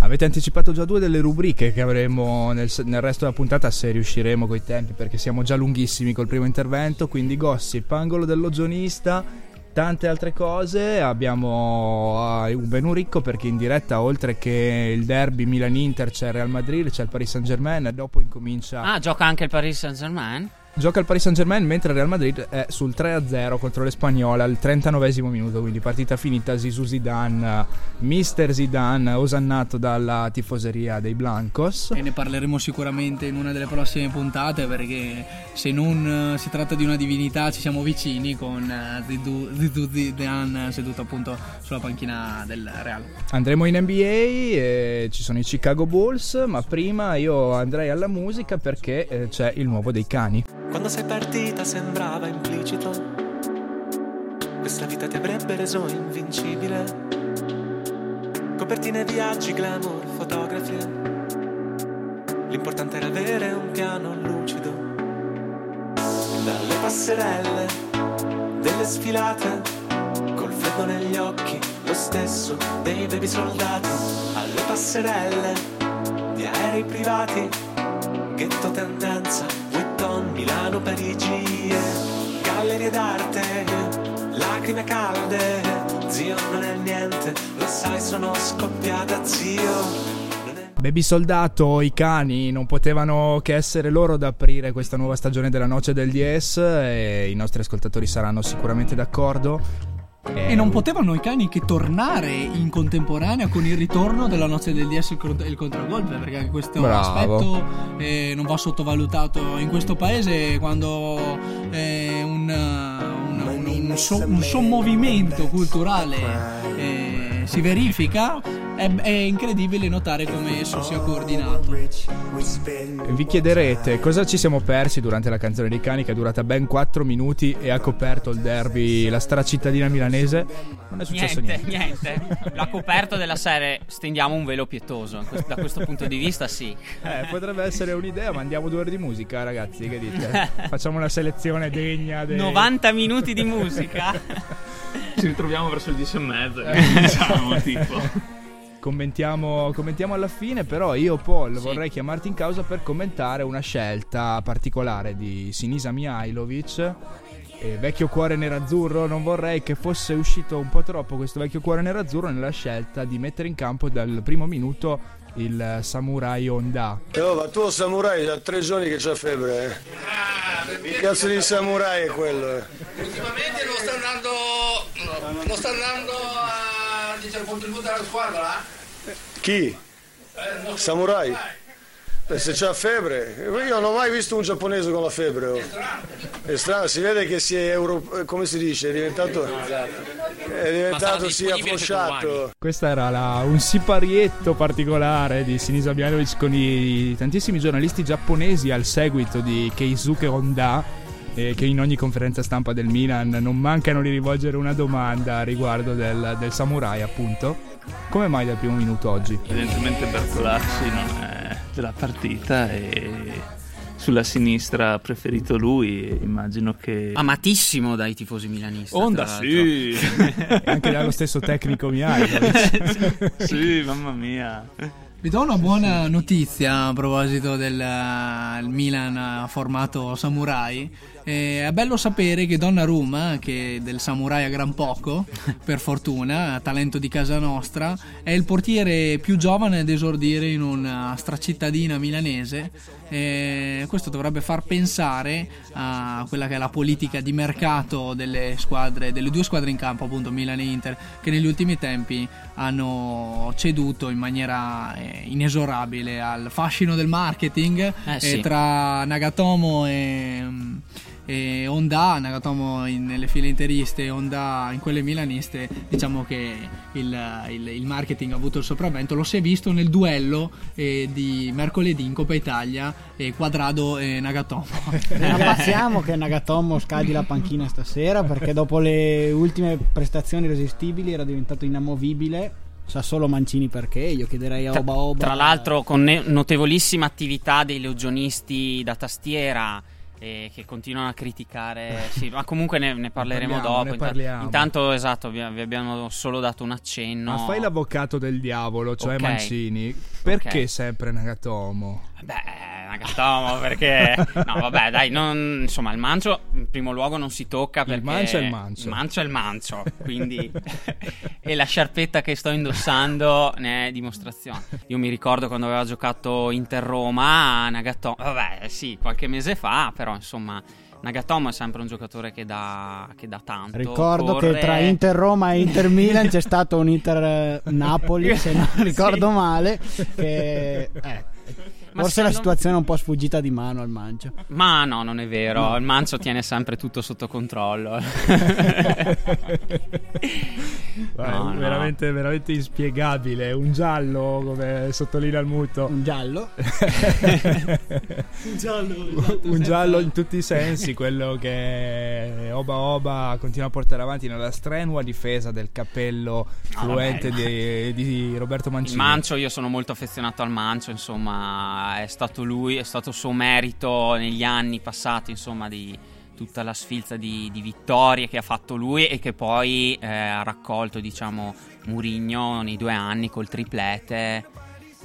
Avete 0.00 0.26
anticipato 0.26 0.72
già 0.72 0.84
due 0.84 1.00
delle 1.00 1.20
rubriche 1.20 1.72
che 1.72 1.80
avremo 1.80 2.52
nel, 2.52 2.70
nel 2.84 3.00
resto 3.00 3.24
della 3.24 3.34
puntata 3.34 3.70
se 3.70 3.90
riusciremo 3.92 4.46
coi 4.46 4.62
tempi 4.62 4.92
perché 4.92 5.16
siamo 5.16 5.42
già 5.42 5.56
lunghissimi 5.56 6.12
col 6.12 6.26
primo 6.26 6.44
intervento, 6.44 7.08
quindi 7.08 7.38
gossip, 7.38 7.90
angolo 7.92 8.26
del 8.26 8.38
logionista, 8.38 9.24
tante 9.72 10.06
altre 10.06 10.34
cose, 10.34 11.00
abbiamo 11.00 12.44
eh, 12.46 12.52
un 12.52 12.68
menù 12.68 12.92
ricco 12.92 13.22
perché 13.22 13.48
in 13.48 13.56
diretta 13.56 14.02
oltre 14.02 14.36
che 14.36 14.92
il 14.94 15.06
derby 15.06 15.46
Milan-Inter 15.46 16.10
c'è 16.10 16.26
il 16.26 16.32
Real 16.34 16.50
Madrid, 16.50 16.90
c'è 16.90 17.04
il 17.04 17.08
Paris 17.08 17.30
Saint-Germain 17.30 17.86
e 17.86 17.92
dopo 17.94 18.20
incomincia... 18.20 18.82
ah 18.82 18.98
gioca 18.98 19.24
anche 19.24 19.44
il 19.44 19.50
Paris 19.50 19.78
Saint 19.78 19.96
Germain 19.96 20.46
Gioca 20.78 21.00
il 21.00 21.06
Paris 21.06 21.22
Saint-Germain 21.22 21.64
mentre 21.64 21.88
il 21.88 21.94
Real 21.94 22.06
Madrid 22.06 22.38
è 22.50 22.66
sul 22.68 22.92
3-0 22.94 23.56
contro 23.58 23.82
l'Espagnola 23.82 24.44
al 24.44 24.58
39 24.58 25.22
minuto, 25.22 25.60
quindi 25.62 25.80
partita 25.80 26.18
finita 26.18 26.58
Zizou 26.58 26.84
Zidane, 26.84 27.64
Mister 28.00 28.52
Zidane, 28.52 29.12
osannato 29.12 29.78
dalla 29.78 30.28
tifoseria 30.30 31.00
dei 31.00 31.14
Blancos. 31.14 31.92
E 31.94 32.02
ne 32.02 32.12
parleremo 32.12 32.58
sicuramente 32.58 33.24
in 33.24 33.36
una 33.36 33.52
delle 33.52 33.64
prossime 33.64 34.10
puntate 34.10 34.66
perché 34.66 35.24
se 35.54 35.72
non 35.72 36.34
eh, 36.34 36.38
si 36.38 36.50
tratta 36.50 36.74
di 36.74 36.84
una 36.84 36.96
divinità 36.96 37.50
ci 37.50 37.62
siamo 37.62 37.82
vicini 37.82 38.36
con 38.36 38.70
eh, 38.70 39.02
Zidou 39.06 39.48
Zidou 39.56 39.88
Zidane 39.90 40.72
seduto 40.72 41.00
appunto 41.00 41.38
sulla 41.62 41.80
panchina 41.80 42.44
del 42.46 42.70
Real. 42.82 43.02
Andremo 43.30 43.64
in 43.64 43.78
NBA 43.78 43.92
e 43.92 45.08
ci 45.10 45.22
sono 45.22 45.38
i 45.38 45.42
Chicago 45.42 45.86
Bulls, 45.86 46.44
ma 46.46 46.60
prima 46.60 47.14
io 47.14 47.54
andrei 47.54 47.88
alla 47.88 48.08
musica 48.08 48.58
perché 48.58 49.08
eh, 49.08 49.28
c'è 49.28 49.54
il 49.56 49.66
nuovo 49.66 49.90
dei 49.90 50.06
cani. 50.06 50.44
Quando 50.70 50.88
sei 50.88 51.04
partita 51.04 51.64
sembrava 51.64 52.26
implicito. 52.26 52.90
Questa 54.60 54.86
vita 54.86 55.06
ti 55.06 55.16
avrebbe 55.16 55.56
reso 55.56 55.86
invincibile. 55.88 56.84
Copertine, 58.56 59.04
viaggi, 59.04 59.52
glamour, 59.52 60.04
fotografie. 60.16 61.04
L'importante 62.48 62.96
era 62.96 63.06
avere 63.06 63.52
un 63.52 63.70
piano 63.70 64.14
lucido. 64.14 64.70
Dalle 66.44 66.74
passerelle, 66.80 67.66
delle 68.60 68.84
sfilate, 68.84 69.84
sguardo 70.76 70.84
negli 70.92 71.16
occhi, 71.16 71.58
lo 71.84 71.94
stesso 71.94 72.56
dei 72.82 73.06
baby 73.06 73.26
soldati, 73.26 73.88
alle 74.34 74.60
passerelle 74.66 75.54
di 76.34 76.44
aerei 76.44 76.84
privati, 76.84 77.48
ghetto 78.34 78.70
tendenza, 78.72 79.46
Milano, 80.66 80.80
Parigi, 80.82 81.72
gallerie 82.42 82.90
d'arte, 82.90 83.40
lacrime 84.36 84.82
calde, 84.82 85.62
zio 86.08 86.34
non 86.50 86.62
è 86.64 86.74
niente, 86.74 87.32
lo 87.56 87.66
sai 87.66 88.00
sono 88.00 88.34
scoppiata 88.34 89.22
zio. 89.24 90.14
Baby 90.80 91.02
Soldato, 91.02 91.80
i 91.80 91.92
cani 91.92 92.50
non 92.50 92.66
potevano 92.66 93.38
che 93.44 93.54
essere 93.54 93.90
loro 93.90 94.14
ad 94.14 94.24
aprire 94.24 94.72
questa 94.72 94.96
nuova 94.96 95.14
stagione 95.14 95.50
della 95.50 95.66
Noce 95.66 95.92
del 95.92 96.10
DS 96.10 96.56
e 96.56 97.30
i 97.30 97.34
nostri 97.36 97.60
ascoltatori 97.60 98.06
saranno 98.08 98.42
sicuramente 98.42 98.96
d'accordo. 98.96 99.95
E 100.34 100.54
non 100.54 100.70
potevano 100.70 101.14
i 101.14 101.20
cani 101.20 101.48
che 101.48 101.60
tornare 101.60 102.30
in 102.32 102.68
contemporanea 102.70 103.48
con 103.48 103.64
il 103.64 103.76
ritorno 103.76 104.26
della 104.28 104.46
noce 104.46 104.72
del 104.72 104.88
DS 104.88 105.10
e 105.10 105.14
il 105.14 105.18
cont- 105.18 105.44
il 105.46 105.56
contragolpe, 105.56 106.16
perché 106.16 106.36
anche 106.38 106.50
questo 106.50 106.80
Bravo. 106.80 107.36
aspetto 107.36 107.64
eh, 107.98 108.32
non 108.36 108.44
va 108.46 108.56
sottovalutato 108.56 109.56
in 109.58 109.68
questo 109.68 109.94
paese 109.96 110.58
quando 110.58 111.38
eh, 111.70 112.22
un, 112.24 112.48
un- 112.48 113.64
un- 113.66 113.86
un 113.90 113.96
so- 113.96 114.26
sommovimento 114.40 115.46
culturale 115.48 116.16
eh, 116.76 117.40
si 117.44 117.60
verifica. 117.60 118.40
È, 118.76 118.94
è 118.94 119.08
incredibile 119.08 119.88
notare 119.88 120.24
come 120.24 120.60
esso 120.60 120.82
sia 120.82 120.98
coordinato. 121.00 121.74
Vi 123.08 123.24
chiederete 123.26 123.98
cosa 124.00 124.26
ci 124.26 124.36
siamo 124.36 124.60
persi 124.60 125.00
durante 125.00 125.30
la 125.30 125.38
canzone 125.38 125.70
dei 125.70 125.80
cani 125.80 126.04
che 126.04 126.12
è 126.12 126.14
durata 126.14 126.44
ben 126.44 126.66
4 126.66 127.02
minuti 127.04 127.56
e 127.58 127.70
ha 127.70 127.80
coperto 127.80 128.30
il 128.30 128.40
derby, 128.40 129.08
la 129.08 129.18
stracittadina 129.18 129.88
milanese. 129.88 130.44
Non 130.90 131.00
è 131.00 131.04
successo 131.06 131.40
Niente, 131.40 131.66
niente. 131.68 132.16
niente. 132.18 132.52
L'ha 132.54 132.66
coperto 132.66 133.16
della 133.16 133.36
serie 133.36 133.80
stendiamo 133.86 134.34
un 134.34 134.44
velo 134.44 134.66
pietoso. 134.66 135.24
Da 135.48 135.54
questo 135.54 135.80
punto 135.84 136.06
di 136.06 136.18
vista, 136.18 136.46
sì. 136.46 136.76
Eh, 137.02 137.26
potrebbe 137.30 137.62
essere 137.62 137.92
un'idea, 137.92 138.30
ma 138.32 138.40
andiamo 138.40 138.68
due 138.68 138.80
ore 138.80 138.90
di 138.90 138.98
musica, 138.98 139.42
ragazzi. 139.42 139.88
Che 139.88 139.98
dite? 139.98 140.50
Facciamo 140.68 140.98
una 140.98 141.08
selezione 141.08 141.70
degna 141.70 142.26
dei 142.26 142.36
90 142.36 142.92
minuti 142.92 143.32
di 143.32 143.42
musica. 143.42 144.12
Ci 145.18 145.26
ritroviamo 145.26 145.70
verso 145.70 145.88
il 145.90 145.96
10 145.96 146.16
e 146.16 146.20
mezza, 146.20 146.70
diciamo, 147.00 147.60
tipo. 147.62 148.34
Commentiamo, 148.86 149.72
commentiamo 149.74 150.14
alla 150.14 150.28
fine, 150.28 150.62
però 150.62 150.94
io 150.94 151.16
Paul 151.16 151.58
vorrei 151.58 151.90
chiamarti 151.90 152.28
in 152.28 152.34
causa 152.34 152.62
per 152.62 152.84
commentare 152.84 153.42
una 153.42 153.58
scelta 153.58 154.40
particolare 154.44 155.16
di 155.16 155.50
Sinisa 155.52 155.90
Mihailovic. 155.90 156.94
eh, 157.58 157.78
vecchio 157.80 158.06
cuore 158.06 158.36
nerazzurro, 158.36 159.08
non 159.08 159.24
vorrei 159.24 159.64
che 159.64 159.74
fosse 159.74 160.14
uscito 160.14 160.56
un 160.58 160.68
po' 160.68 160.84
troppo 160.84 161.16
questo 161.16 161.40
vecchio 161.40 161.60
cuore 161.60 161.82
nerazzurro 161.82 162.30
nella 162.30 162.50
scelta 162.50 163.02
di 163.02 163.18
mettere 163.18 163.48
in 163.48 163.56
campo 163.56 163.88
dal 163.88 164.20
primo 164.22 164.46
minuto 164.46 165.00
il 165.34 165.80
samurai 165.82 166.46
Honda. 166.46 166.96
Eh, 167.10 167.20
oh, 167.20 167.34
ma 167.34 167.48
tu 167.48 167.68
samurai 167.68 168.24
da 168.24 168.38
tre 168.38 168.60
giorni 168.60 168.88
che 168.88 168.98
c'ha 168.98 169.16
febbre, 169.16 169.66
eh. 169.66 170.80
Che 170.80 171.00
cazzo 171.00 171.26
di 171.26 171.42
samurai 171.42 172.04
è 172.04 172.06
quello, 172.06 172.58
eh? 172.58 172.62
Ultimamente 173.02 173.64
non 173.64 173.76
sta 173.78 173.94
andando, 173.94 175.44
non 175.44 175.56
sta 175.56 175.70
andando 175.70 176.12
a 176.12 177.16
diciamo, 177.20 177.42
il 177.42 177.50
contributo 177.50 177.82
della 177.82 178.04
squadra? 178.04 178.74
Chi? 179.46 179.72
Samurai? 180.74 181.32
Beh, 182.26 182.36
se 182.36 182.50
c'ha 182.52 182.72
febbre, 182.72 183.36
io 183.48 183.78
non 183.78 183.84
ho 183.84 183.92
mai 183.92 184.10
visto 184.10 184.34
un 184.34 184.42
giapponese 184.42 184.90
con 184.90 185.04
la 185.04 185.08
febbre. 185.08 185.46
oh. 185.46 185.60
È 186.42 186.56
strano, 186.56 186.88
si 186.88 187.00
vede 187.00 187.28
che 187.28 187.38
si 187.38 187.54
è 187.54 187.70
euro, 187.70 188.02
eh, 188.18 188.24
come 188.24 188.44
si 188.44 188.58
dice, 188.58 188.90
è 188.90 188.92
diventato, 188.92 189.46
è 189.46 190.72
diventato 190.72 191.28
si 191.28 191.44
è 191.44 191.52
disponibile 191.52 191.62
per 191.62 191.62
afflosciato. 191.62 192.50
Questo 192.58 192.86
era 192.86 193.08
la- 193.10 193.44
un 193.46 193.60
siparietto 193.60 194.54
particolare 194.54 195.44
di 195.44 195.58
Sinisa 195.58 195.92
Mihailovic 195.92 196.36
con 196.38 196.52
i 196.52 197.14
tantissimi 197.16 197.60
giornalisti 197.60 198.02
giapponesi 198.02 198.72
al 198.72 198.84
seguito 198.84 199.38
di 199.38 199.70
Keisuke 199.72 200.26
Honda 200.26 200.82
eh, 201.36 201.54
che 201.54 201.66
in 201.66 201.78
ogni 201.78 201.94
conferenza 201.94 202.42
stampa 202.42 202.72
del 202.72 202.86
Milan 202.86 203.28
non 203.28 203.56
mancano 203.60 204.02
di 204.02 204.10
rivolgere 204.10 204.56
una 204.56 204.72
domanda 204.72 205.36
a 205.36 205.42
riguardo 205.44 205.94
del, 205.94 206.36
del 206.40 206.52
samurai 206.52 207.02
appunto. 207.02 207.74
Come 208.08 208.28
mai 208.28 208.46
dal 208.46 208.56
primo 208.56 208.76
minuto 208.76 209.10
oggi? 209.10 209.38
Evidentemente 209.46 210.06
Bertolacci 210.06 210.88
non 210.88 211.22
è 211.22 211.56
della 211.74 211.92
partita 211.92 212.70
e 212.70 213.54
sulla 213.96 214.22
sinistra 214.22 214.92
ha 214.92 214.98
preferito 214.98 215.56
lui. 215.56 216.18
Immagino 216.22 216.74
che. 216.74 217.12
Amatissimo 217.14 217.96
dai 217.96 218.14
tifosi 218.14 218.48
milanisti. 218.48 218.94
Onda, 218.96 219.26
sì. 219.26 219.94
Anche 220.64 220.90
dallo 220.90 221.10
stesso 221.10 221.40
tecnico 221.40 221.88
Mihailovic. 221.88 223.42
sì, 223.44 223.82
mamma 223.84 224.12
mia. 224.12 224.68
Vi 225.18 225.30
do 225.30 225.40
una 225.40 225.58
buona 225.58 226.06
notizia 226.08 226.84
a 226.84 226.92
proposito 226.92 227.56
del 227.56 227.80
eh, 227.80 228.60
il 228.60 228.68
Milan 228.68 229.16
ha 229.16 229.46
formato 229.48 230.14
Samurai. 230.14 230.88
Eh, 231.28 231.66
è 231.66 231.72
bello 231.72 231.96
sapere 231.96 232.46
che 232.46 232.56
Donnarumma, 232.56 233.38
che 233.40 233.80
del 233.82 233.98
Samurai 233.98 234.44
a 234.44 234.48
gran 234.48 234.74
poco, 234.74 235.24
per 235.64 235.80
fortuna, 235.80 236.60
talento 236.62 236.98
di 236.98 237.08
casa 237.08 237.40
nostra, 237.40 237.98
è 238.22 238.30
il 238.30 238.44
portiere 238.44 239.18
più 239.18 239.36
giovane 239.36 239.80
ad 239.80 239.88
esordire 239.88 240.48
in 240.48 240.62
una 240.62 241.16
stracittadina 241.16 241.98
milanese. 241.98 242.70
Eh, 243.08 243.86
questo 243.88 244.08
dovrebbe 244.08 244.40
far 244.40 244.62
pensare 244.62 245.48
a 245.72 246.24
quella 246.28 246.46
che 246.46 246.54
è 246.54 246.58
la 246.58 246.68
politica 246.68 247.20
di 247.20 247.32
mercato 247.32 248.14
delle 248.14 248.54
squadre, 248.56 249.10
delle 249.10 249.30
due 249.30 249.42
squadre 249.42 249.70
in 249.70 249.76
campo, 249.76 250.04
appunto 250.04 250.30
Milan 250.30 250.60
e 250.60 250.64
Inter, 250.64 250.96
che 251.20 251.32
negli 251.32 251.46
ultimi 251.46 251.76
tempi 251.76 252.26
hanno 252.54 253.52
ceduto 253.56 254.10
in 254.10 254.18
maniera 254.18 254.94
eh, 254.94 255.24
inesorabile 255.24 256.20
al 256.20 256.52
fascino 256.52 256.94
del 256.94 257.08
marketing 257.08 257.92
Eh, 258.04 258.14
eh, 258.14 258.20
sì. 258.20 258.40
tra 258.40 259.04
Nagatomo 259.04 259.86
e, 259.86 260.44
e 261.26 261.66
Honda, 261.66 262.18
Nagatomo 262.18 262.86
in- 262.86 263.04
nelle 263.04 263.26
file 263.26 263.48
interiste 263.48 264.04
e 264.04 264.10
Honda 264.10 264.70
in 264.72 264.78
quelle 264.80 265.02
milaniste, 265.02 265.68
diciamo 265.88 266.24
che 266.24 266.54
il, 266.92 267.18
il- 267.50 267.68
il 267.68 267.84
marketing 267.86 268.32
ha 268.32 268.36
avuto 268.36 268.58
il 268.58 268.64
sopravvento, 268.64 269.14
lo 269.14 269.24
si 269.24 269.36
è 269.36 269.40
visto 269.40 269.72
nel 269.72 269.90
duello 269.90 270.50
eh, 270.74 271.08
di 271.12 271.50
mercoledì 271.54 272.04
in 272.04 272.12
Coppa 272.14 272.34
Italia 272.34 272.94
eh, 273.16 273.34
Quadrado 273.34 273.98
e 273.98 274.20
Nagatomo. 274.20 274.64
Non 275.18 275.36
passiamo 275.38 276.00
che 276.00 276.14
Nagatomo 276.16 276.78
scaldi 276.78 277.12
la 277.12 277.22
panchina 277.24 277.66
stasera 277.68 278.22
perché 278.24 278.52
dopo 278.52 278.78
le 278.78 279.30
ultime 279.32 279.76
prestazioni 279.92 280.46
irresistibili 280.46 281.12
era 281.12 281.24
diventato 281.24 281.64
inamovibile. 281.64 282.52
Sa 282.86 283.02
solo 283.02 283.26
Mancini 283.26 283.66
perché, 283.66 283.98
io 283.98 284.28
chiederei 284.28 284.68
a 284.68 284.72
Oba 284.78 284.92
Oba. 284.96 285.24
tra 285.24 285.34
l'altro 285.34 285.82
con 285.82 286.04
notevolissima 286.24 287.04
attività 287.04 287.64
dei 287.64 287.80
legionisti 287.80 288.82
da 288.84 288.94
tastiera 288.94 289.82
eh, 290.18 290.50
che 290.54 290.64
continuano 290.64 291.08
a 291.08 291.12
criticare. 291.12 292.08
Sì, 292.10 292.28
ma 292.30 292.44
comunque 292.44 292.78
ne, 292.78 292.94
ne 292.94 293.10
parleremo 293.10 293.54
parliamo, 293.54 293.76
dopo. 293.76 293.90
ne 293.90 293.96
parliamo. 293.96 294.42
Intanto, 294.44 294.92
esatto, 294.92 295.30
vi, 295.30 295.46
vi 295.52 295.60
abbiamo 295.60 296.08
solo 296.08 296.40
dato 296.40 296.64
un 296.64 296.70
accenno. 296.72 297.32
Ma 297.32 297.38
fai 297.38 297.60
l'avvocato 297.60 298.18
del 298.18 298.40
diavolo, 298.40 298.96
cioè 298.96 299.14
Ok. 299.16 299.20
Mancini. 299.20 299.94
Perché 300.22 300.62
Ok. 300.62 300.68
sempre 300.68 301.12
Nagatomo? 301.12 302.02
Beh, 302.22 302.34
Nagatomo 302.86 303.58
perché... 303.58 304.14
No, 304.34 304.60
vabbè, 304.60 304.90
dai, 304.90 305.10
non- 305.10 305.58
insomma, 305.62 305.92
il 305.92 305.98
mancio 305.98 306.40
in 306.54 306.70
primo 306.70 306.92
luogo 306.92 307.16
non 307.16 307.30
si 307.30 307.46
tocca 307.48 307.84
perché... 307.84 308.04
mancio 308.04 308.38
è 308.38 308.42
il 308.42 308.50
mancio. 308.50 308.82
Il 308.84 308.88
mancio 308.90 309.20
è 309.20 309.22
il 309.24 309.28
mancio, 309.30 309.84
quindi... 310.02 310.50
e 311.40 311.54
la 311.54 311.64
sciarpetta 311.64 312.22
che 312.22 312.34
sto 312.34 312.50
indossando 312.50 313.54
ne 313.58 313.88
è 313.88 313.92
dimostrazione. 313.92 314.62
Io 314.88 314.98
mi 314.98 315.08
ricordo 315.08 315.48
quando 315.48 315.66
aveva 315.66 315.84
giocato 315.84 316.50
Inter-Roma, 316.50 317.68
Nagatomo... 317.70 318.16
Vabbè, 318.18 318.68
sì, 318.68 318.98
qualche 319.00 319.26
mese 319.26 319.54
fa, 319.54 319.92
però 319.94 320.14
insomma... 320.14 320.62
Nagatomo 320.98 321.50
è 321.50 321.52
sempre 321.52 321.82
un 321.82 321.86
giocatore 321.86 322.32
che 322.32 322.44
dà, 322.44 323.08
che 323.16 323.28
dà 323.28 323.40
tanto. 323.44 323.76
Ricordo 323.76 324.32
corre- 324.32 324.54
che 324.54 324.58
tra 324.60 324.78
Inter 324.78 325.14
Roma 325.14 325.52
e 325.52 325.60
Inter 325.60 325.88
Milan 325.88 326.26
c'è 326.28 326.40
stato 326.40 326.78
un 326.78 326.88
Inter 326.88 327.60
Napoli, 327.66 328.34
se 328.36 328.52
non 328.54 328.66
ricordo 328.82 329.28
Sì. 329.28 329.34
male. 329.34 329.78
Che, 330.16 330.90
eh, 330.90 331.24
Ma 331.96 332.02
forse 332.02 332.22
la 332.22 332.32
situazione 332.32 332.74
è 332.74 332.78
un 332.78 332.84
po' 332.84 332.96
sfuggita 332.96 333.40
di 333.40 333.50
mano 333.50 333.80
al 333.80 333.88
Mancio. 333.88 334.32
Ma 334.48 334.84
no, 334.84 335.02
non 335.02 335.18
è 335.20 335.26
vero. 335.26 335.76
Il 335.76 335.82
Mancio 335.82 336.18
tiene 336.18 336.42
sempre 336.42 336.76
tutto 336.76 337.00
sotto 337.02 337.28
controllo. 337.28 337.98
Guarda, 341.14 341.16
No, 341.38 341.52
no. 341.52 341.58
veramente, 341.58 342.10
veramente 342.10 342.52
inspiegabile. 342.52 343.52
Un 343.52 343.72
giallo, 343.72 344.42
come 344.44 344.88
sottolinea 344.92 345.40
il 345.40 345.46
muto. 345.46 345.86
Un 345.86 346.02
giallo? 346.02 346.48
Un 346.56 348.56
giallo, 348.56 349.38
Un 349.42 349.62
giallo 349.62 349.98
in 350.00 350.12
tutti 350.12 350.36
i 350.38 350.42
sensi, 350.42 350.94
quello 350.94 351.36
che 351.38 352.50
Oba 352.52 352.74
Oba 352.76 353.36
continua 353.38 353.68
a 353.68 353.70
portare 353.70 354.02
avanti 354.02 354.28
nella 354.28 354.50
strenua 354.50 355.02
difesa 355.02 355.50
del 355.50 355.68
cappello 355.72 356.46
Ah, 356.74 356.80
fluente 356.80 357.30
vabbè. 357.30 357.92
di, 357.92 357.94
di 357.94 358.38
Roberto 358.38 358.68
Il 358.68 358.74
Mancini. 358.74 358.96
Mancio, 358.96 359.36
io 359.36 359.48
sono 359.48 359.68
molto 359.68 359.92
affezionato 359.92 360.42
al 360.42 360.50
Mancio, 360.50 360.90
insomma, 360.90 361.85
è 361.94 362.06
stato 362.06 362.44
lui, 362.44 362.76
è 362.76 362.82
stato 362.82 363.12
suo 363.12 363.32
merito 363.32 364.14
negli 364.14 364.44
anni 364.44 364.80
passati, 364.80 365.30
insomma, 365.30 365.68
di, 365.68 365.98
tutta 366.36 366.62
la 366.62 366.74
sfilza 366.74 367.16
di, 367.16 367.50
di 367.50 367.60
vittorie 367.60 368.28
che 368.28 368.36
ha 368.36 368.42
fatto 368.42 368.76
lui 368.76 369.06
e 369.06 369.18
che 369.18 369.32
poi 369.32 369.98
eh, 370.00 370.06
ha 370.06 370.42
raccolto, 370.42 371.00
diciamo, 371.00 371.54
Murigno 371.86 372.62
nei 372.62 372.76
due 372.76 372.92
anni 372.92 373.28
col 373.28 373.48
triplete. 373.48 374.44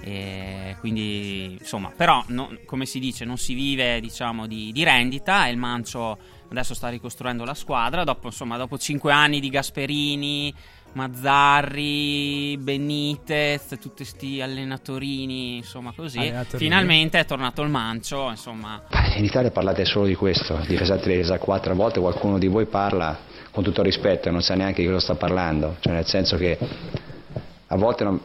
E 0.03 0.75
quindi, 0.79 1.57
insomma, 1.59 1.89
però, 1.89 2.23
no- 2.27 2.57
come 2.65 2.85
si 2.85 3.00
dice, 3.00 3.23
non 3.23 3.38
si 3.38 3.53
vive, 3.53 4.00
diciamo, 4.00 4.47
di, 4.47 4.71
di 4.71 4.83
rendita 4.83 5.47
e 5.47 5.51
il 5.51 5.57
Mancio 5.57 6.17
adesso 6.50 6.73
sta 6.73 6.89
ricostruendo 6.89 7.45
la 7.45 7.53
squadra. 7.53 8.03
Dopo, 8.03 8.27
insomma, 8.27 8.57
dopo 8.57 8.77
cinque 8.77 9.11
anni 9.11 9.39
di 9.39 9.50
Gasperini, 9.50 10.53
Mazzarri, 10.93 12.57
Benitez, 12.57 13.67
tutti 13.79 13.98
questi 13.98 14.41
alllenatorini, 14.41 15.57
insomma, 15.57 15.93
così. 15.95 16.17
Alleenatorini. 16.19 16.57
Finalmente 16.69 17.19
è 17.19 17.25
tornato 17.25 17.62
il 17.62 17.69
Mancio, 17.69 18.29
insomma. 18.29 18.81
In 19.15 19.24
Italia 19.24 19.51
parlate 19.51 19.86
solo 19.86 20.05
di 20.05 20.15
questo, 20.15 20.60
difesa 20.67 20.98
3, 20.98 21.13
difesa 21.15 21.38
4, 21.38 21.71
a 21.71 21.75
volte 21.75 22.00
qualcuno 22.00 22.38
di 22.38 22.48
voi 22.48 22.65
parla 22.65 23.17
con 23.51 23.63
tutto 23.63 23.81
rispetto 23.81 24.27
e 24.29 24.31
non 24.31 24.41
sa 24.41 24.55
neanche 24.55 24.81
di 24.81 24.88
cosa 24.88 25.00
sta 25.00 25.15
parlando, 25.15 25.75
cioè 25.79 25.93
nel 25.93 26.05
senso 26.05 26.38
che 26.38 26.57
a 27.67 27.75
volte 27.77 28.03
non- 28.03 28.19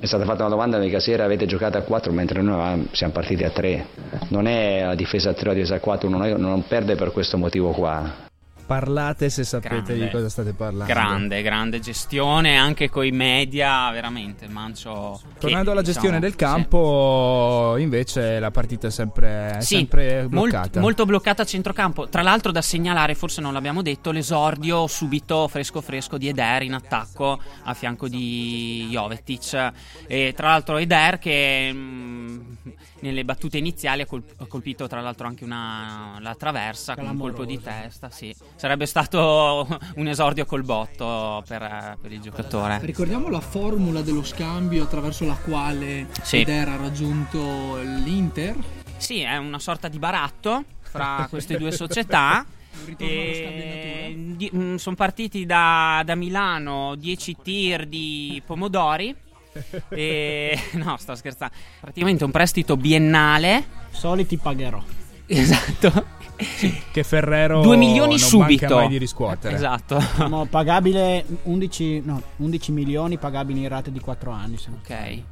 è 0.00 0.06
stata 0.06 0.24
fatta 0.24 0.40
una 0.42 0.50
domanda 0.50 0.78
mica 0.78 1.00
sera 1.00 1.24
avete 1.24 1.44
giocato 1.46 1.76
a 1.76 1.82
4 1.82 2.12
mentre 2.12 2.40
noi 2.40 2.54
avevamo- 2.54 2.86
siamo 2.92 3.12
partiti 3.12 3.44
a 3.44 3.50
3, 3.50 3.86
non 4.28 4.46
è 4.46 4.84
la 4.84 4.94
difesa 4.94 5.30
a 5.30 5.34
3 5.34 5.46
o 5.50 5.52
la 5.52 5.54
difesa 5.54 5.74
a 5.76 5.80
4, 5.80 6.08
non, 6.08 6.24
è- 6.24 6.36
non 6.36 6.66
perde 6.66 6.94
per 6.96 7.12
questo 7.12 7.36
motivo 7.36 7.70
qua. 7.72 8.30
Parlate 8.66 9.28
se 9.28 9.44
sapete 9.44 9.74
Grande. 9.82 9.98
di 10.04 10.10
cosa 10.10 10.28
state 10.28 10.52
parlando. 10.54 10.92
Grande, 10.92 11.42
grande 11.42 11.80
gestione 11.80 12.56
anche 12.56 12.88
coi 12.88 13.10
media, 13.10 13.90
veramente. 13.90 14.44
Il 14.46 14.50
Mancio. 14.50 15.20
che, 15.34 15.40
Tornando 15.40 15.72
alla 15.72 15.82
gestione 15.82 16.18
diciamo, 16.18 16.20
del 16.20 16.36
campo, 16.36 17.76
invece 17.78 18.38
la 18.38 18.50
partita 18.50 18.86
è 18.86 18.90
sempre, 18.90 19.56
è 19.56 19.60
Sì, 19.60 19.76
sempre 19.76 20.22
molt- 20.22 20.50
bloccata. 20.50 20.80
molto 20.80 21.04
bloccata 21.04 21.42
a 21.42 21.44
centrocampo. 21.44 22.08
Tra 22.08 22.22
l'altro, 22.22 22.50
da 22.52 22.62
segnalare, 22.62 23.14
forse 23.14 23.40
non 23.40 23.52
l'abbiamo 23.52 23.82
detto, 23.82 24.10
l'esordio 24.10 24.86
subito 24.86 25.48
fresco 25.48 25.80
fresco 25.80 26.16
di 26.16 26.28
Eder 26.28 26.62
in 26.62 26.74
attacco 26.74 27.38
a 27.64 27.74
fianco 27.74 28.08
di 28.08 28.88
Jovetic. 28.90 29.72
E 30.06 30.32
tra 30.34 30.48
l'altro, 30.48 30.78
Eder 30.78 31.18
che 31.18 31.70
mm, 31.72 32.40
nelle 33.00 33.24
battute 33.24 33.58
iniziali 33.58 34.02
ha 34.02 34.06
col- 34.06 34.22
ha 34.38 34.46
colpito, 34.46 34.86
tra 34.86 35.00
l'altro, 35.00 35.26
anche 35.26 35.44
una, 35.44 36.16
la 36.20 36.34
traversa 36.36 36.94
con 36.94 37.06
un 37.06 37.18
colpo 37.18 37.44
di 37.44 37.60
testa. 37.60 38.08
Sì. 38.10 38.34
Sarebbe 38.56 38.86
stato 38.86 39.66
un 39.96 40.06
esordio 40.06 40.44
col 40.44 40.62
botto 40.62 41.42
per, 41.46 41.62
eh, 41.62 41.96
per 42.00 42.12
il 42.12 42.20
giocatore. 42.20 42.78
Ricordiamo 42.82 43.28
la 43.28 43.40
formula 43.40 44.02
dello 44.02 44.22
scambio 44.22 44.84
attraverso 44.84 45.24
la 45.26 45.34
quale 45.36 46.06
Sì. 46.22 46.40
Eder 46.40 46.68
ha 46.68 46.76
raggiunto 46.76 47.78
l'Inter. 47.82 48.56
Sì, 48.96 49.20
è 49.20 49.36
una 49.36 49.58
sorta 49.58 49.88
di 49.88 49.98
baratto 49.98 50.64
fra 50.82 51.26
queste 51.30 51.56
due 51.56 51.72
società. 51.72 52.44
allo 52.98 54.78
sono 54.78 54.96
partiti 54.96 55.44
da, 55.44 56.02
da 56.04 56.14
Milano 56.14 56.94
10 56.94 57.36
tir 57.42 57.86
di 57.86 58.40
pomodori. 58.46 59.14
e, 59.88 60.58
no, 60.74 60.96
sto 60.98 61.14
scherzando. 61.14 61.54
Praticamente 61.80 62.24
un 62.24 62.30
prestito 62.30 62.76
biennale. 62.76 63.64
Soliti 63.90 64.36
pagherò. 64.36 64.82
Esatto. 65.26 66.20
Che 66.92 67.02
Ferrero 67.02 67.62
2 67.62 67.76
milioni 67.76 68.10
non 68.10 68.18
subito. 68.18 68.66
manca 68.66 68.74
mai 68.74 68.88
di 68.88 68.98
riscuotere. 68.98 69.54
Esatto. 69.54 70.00
Siamo 70.00 70.46
pagabile 70.46 71.24
11, 71.42 72.02
no, 72.04 72.22
11 72.36 72.72
milioni 72.72 73.18
pagabili 73.18 73.60
in 73.62 73.68
rate 73.68 73.92
di 73.92 74.00
4 74.00 74.30
anni. 74.30 74.58
Ok. 74.82 75.22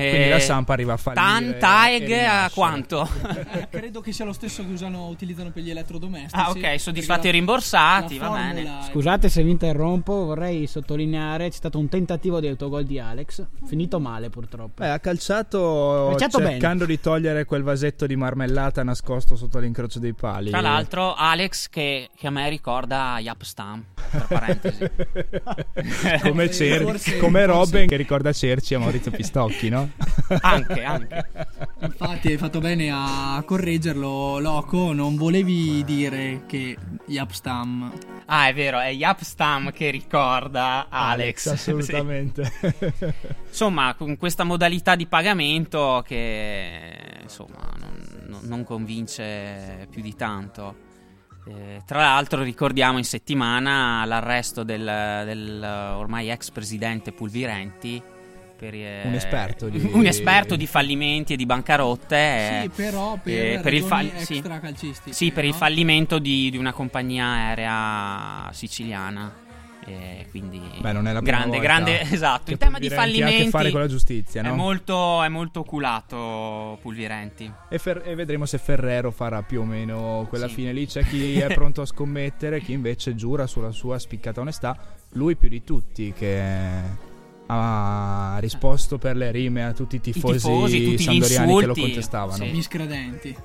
Quindi 0.00 0.28
la 0.28 0.38
Samp 0.40 0.68
arriva 0.70 0.92
a 0.94 0.98
Tan 0.98 1.14
fallire. 1.14 1.58
Taeg 1.58 2.08
e 2.10 2.24
a 2.24 2.50
quanto? 2.52 3.08
Eh, 3.54 3.68
credo 3.70 4.00
che 4.00 4.12
sia 4.12 4.24
lo 4.24 4.32
stesso 4.32 4.64
che 4.64 4.72
usano, 4.72 5.06
utilizzano 5.08 5.50
per 5.50 5.62
gli 5.62 5.70
elettrodomestici. 5.70 6.34
Ah, 6.44 6.50
ok, 6.50 6.80
soddisfatti 6.80 7.28
e 7.28 7.30
rimborsati, 7.30 8.18
va 8.18 8.30
bene. 8.30 8.78
Scusate 8.90 9.28
se 9.28 9.42
vi 9.42 9.50
interrompo, 9.50 10.24
vorrei 10.24 10.66
sottolineare 10.66 11.48
c'è 11.48 11.56
stato 11.56 11.78
un 11.78 11.88
tentativo 11.88 12.40
di 12.40 12.48
autogol 12.48 12.84
di 12.84 12.98
Alex, 12.98 13.44
finito 13.66 14.00
male 14.00 14.30
purtroppo. 14.30 14.82
Beh, 14.82 14.90
ha 14.90 14.98
calciato, 14.98 16.06
Calciato 16.10 16.38
bene. 16.38 16.50
cercando 16.52 16.84
di 16.84 16.98
togliere 17.00 17.44
quel 17.44 17.62
vasetto 17.62 18.06
di 18.06 18.16
marmellata 18.16 18.82
nascosto 18.82 19.36
sotto 19.36 19.58
l'incrocio 19.58 19.98
dei 20.00 20.14
pali. 20.14 20.50
Tra 20.50 20.60
l'altro, 20.60 21.14
Alex 21.14 21.68
che, 21.68 22.08
che 22.16 22.26
a 22.26 22.30
me 22.30 22.48
ricorda 22.48 23.18
Yapstam. 23.20 23.84
Tra 24.10 24.20
parentesi. 24.28 24.90
come, 26.22 26.50
Cer- 26.50 26.82
Forse- 26.82 27.18
come 27.18 27.44
forse- 27.44 27.46
Robin 27.46 27.86
che 27.86 27.96
ricorda 27.96 28.32
Cerci 28.32 28.74
a 28.74 28.78
Maurizio 28.78 29.10
Pistocchi, 29.10 29.68
no? 29.68 29.83
anche, 30.40 30.82
anche. 30.84 31.28
Infatti 31.80 32.28
hai 32.28 32.36
fatto 32.36 32.60
bene 32.60 32.90
a 32.92 33.42
correggerlo, 33.46 34.38
Loco. 34.38 34.92
Non 34.92 35.16
volevi 35.16 35.84
dire 35.84 36.44
che 36.46 36.76
Yapstam. 37.06 37.92
Ah, 38.26 38.48
è 38.48 38.54
vero, 38.54 38.78
è 38.78 38.88
Yapstam 38.88 39.70
che 39.72 39.90
ricorda 39.90 40.86
Alex. 40.88 41.46
assolutamente. 41.52 42.50
Insomma, 43.48 43.94
con 43.94 44.16
questa 44.16 44.44
modalità 44.44 44.96
di 44.96 45.06
pagamento 45.06 46.02
che 46.06 47.18
insomma 47.22 47.72
non, 47.78 48.22
non- 48.26 48.40
non 48.44 48.64
convince 48.64 49.86
più 49.90 50.02
di 50.02 50.14
tanto. 50.14 50.92
Eh, 51.46 51.82
tra 51.84 51.98
l'altro 52.00 52.42
ricordiamo 52.42 52.96
in 52.96 53.04
settimana 53.04 54.04
l'arresto 54.06 54.62
del, 54.62 54.80
del 55.26 55.62
ormai 55.62 56.30
ex 56.30 56.50
presidente 56.50 57.12
Pulvirenti. 57.12 58.02
Per, 58.64 58.74
eh, 58.74 59.02
Un 59.04 59.14
esperto 59.14 59.68
di- 59.68 59.78
un 59.92 60.06
esperto 60.06 60.56
di 60.56 60.66
fallimenti 60.66 61.34
e 61.34 61.36
di 61.36 61.44
bancarotte. 61.46 62.60
Sì, 62.60 62.64
eh, 62.64 62.70
però 62.74 63.18
per, 63.22 63.32
eh, 63.56 63.60
per 63.60 63.74
il 63.74 63.82
fall- 63.82 64.16
sì. 64.16 64.42
Sì, 65.10 65.30
per 65.32 65.44
il 65.44 65.50
no? 65.50 65.56
fallimento 65.56 66.18
di, 66.18 66.50
di 66.50 66.56
una 66.56 66.72
compagnia 66.72 67.26
aerea 67.26 68.48
siciliana. 68.52 69.42
Eh, 69.86 70.28
quindi 70.30 70.62
Beh, 70.80 70.92
non 70.92 71.06
è 71.06 71.12
la 71.12 71.20
prima 71.20 71.40
grande, 71.40 71.58
grande, 71.58 72.00
esatto. 72.10 72.50
Il 72.50 72.56
tema 72.56 72.78
di 72.78 72.88
Pulvirenti 72.88 73.20
ha 73.20 73.26
a 73.26 73.28
che 73.28 73.34
fallimenti 73.34 73.50
fare 73.50 73.70
con 73.70 73.80
la 73.80 73.86
giustizia, 73.86 74.40
è, 74.40 74.46
no? 74.46 74.54
molto, 74.54 75.22
è 75.22 75.28
molto 75.28 75.60
oculato 75.60 76.78
Pulvirenti. 76.80 77.52
E, 77.68 77.78
Fer- 77.78 78.02
e 78.06 78.14
vedremo 78.14 78.46
se 78.46 78.56
Ferrero 78.56 79.10
farà 79.10 79.42
più 79.42 79.60
o 79.60 79.64
meno 79.64 80.24
quella 80.30 80.48
Sì. 80.48 80.54
fine 80.54 80.72
lì. 80.72 80.86
C'è 80.86 81.04
chi 81.04 81.38
è 81.38 81.52
pronto 81.52 81.82
a 81.82 81.86
scommettere, 81.86 82.62
chi 82.62 82.72
invece 82.72 83.14
giura 83.14 83.46
sulla 83.46 83.72
sua 83.72 83.98
spiccata 83.98 84.40
onestà. 84.40 84.74
Lui 85.16 85.36
più 85.36 85.50
di 85.50 85.62
tutti 85.62 86.14
che 86.16 87.12
ha 87.46 88.36
risposto 88.40 88.96
per 88.98 89.16
le 89.16 89.30
rime 89.30 89.64
a 89.64 89.72
tutti 89.72 89.96
i 89.96 90.00
tifosi, 90.00 90.34
tifosi, 90.38 90.84
tutti 90.84 91.02
sandoriani 91.02 91.46
che 91.46 91.52
lo 91.52 91.58
insulti, 91.68 91.80
contestavano. 91.80 92.44
sì. 92.44 92.50
miscredenti. 92.50 93.36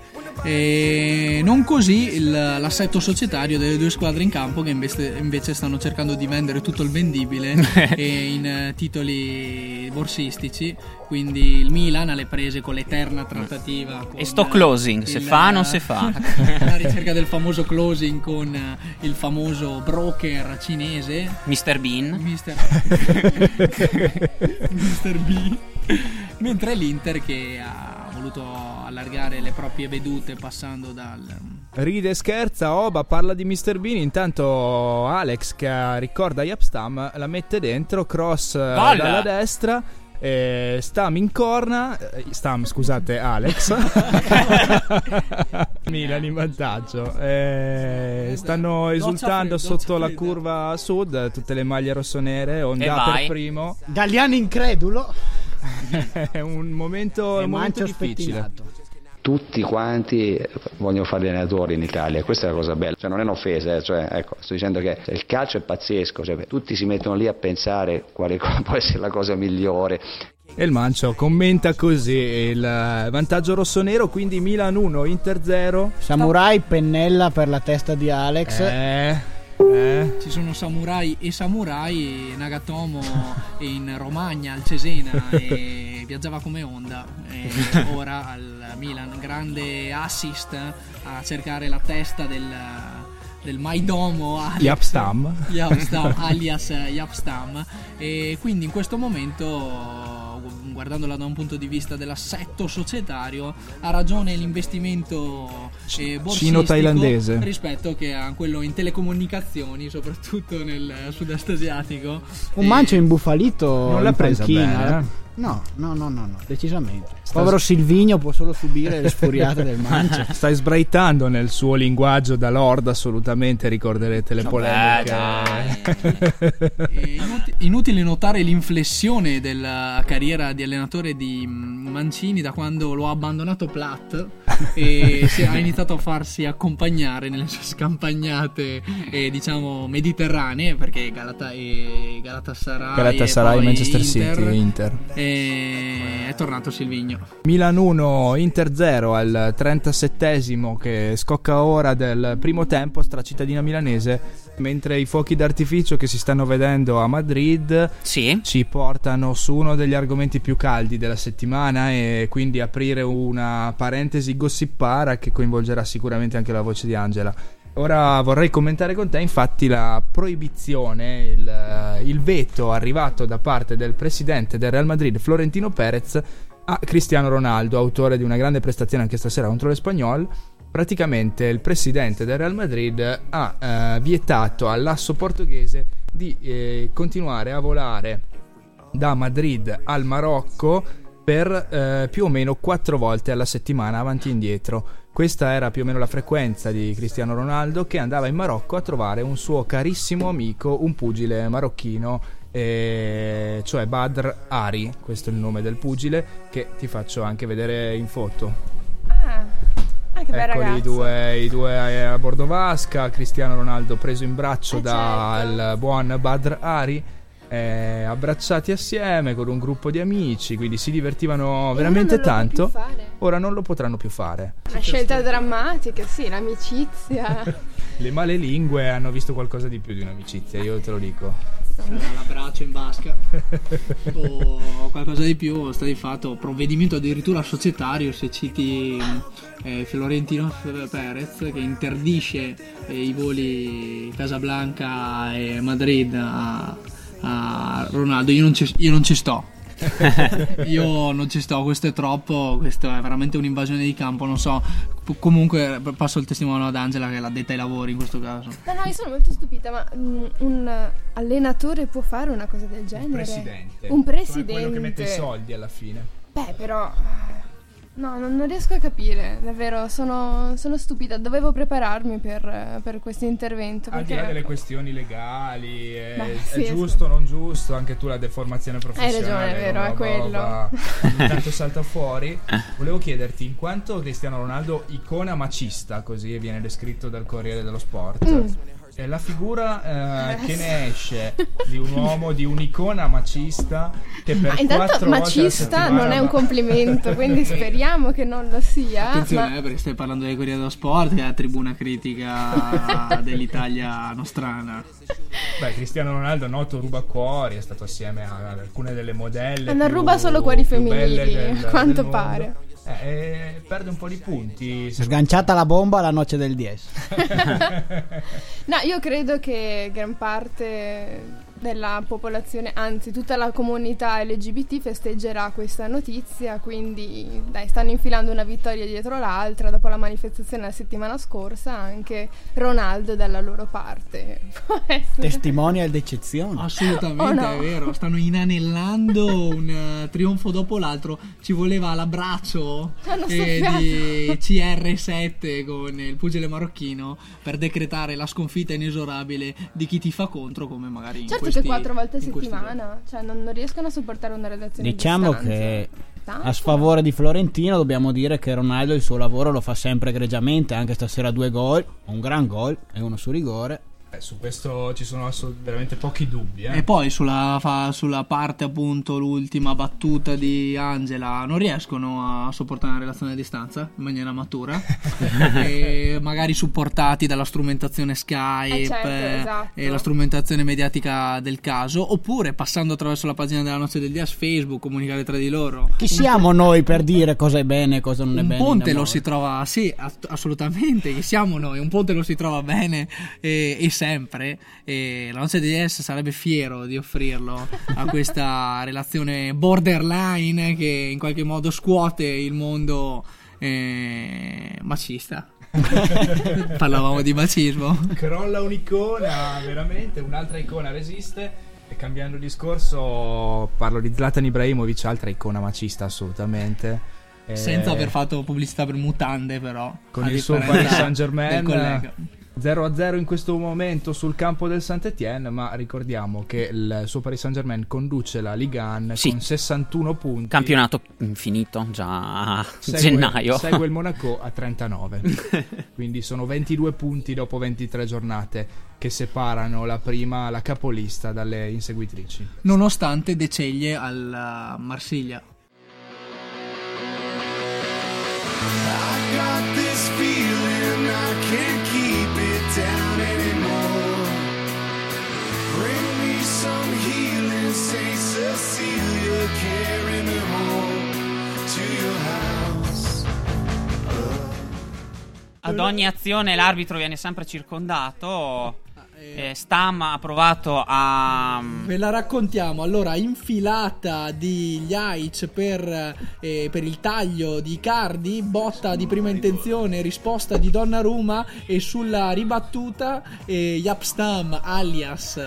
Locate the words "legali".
274.94-275.94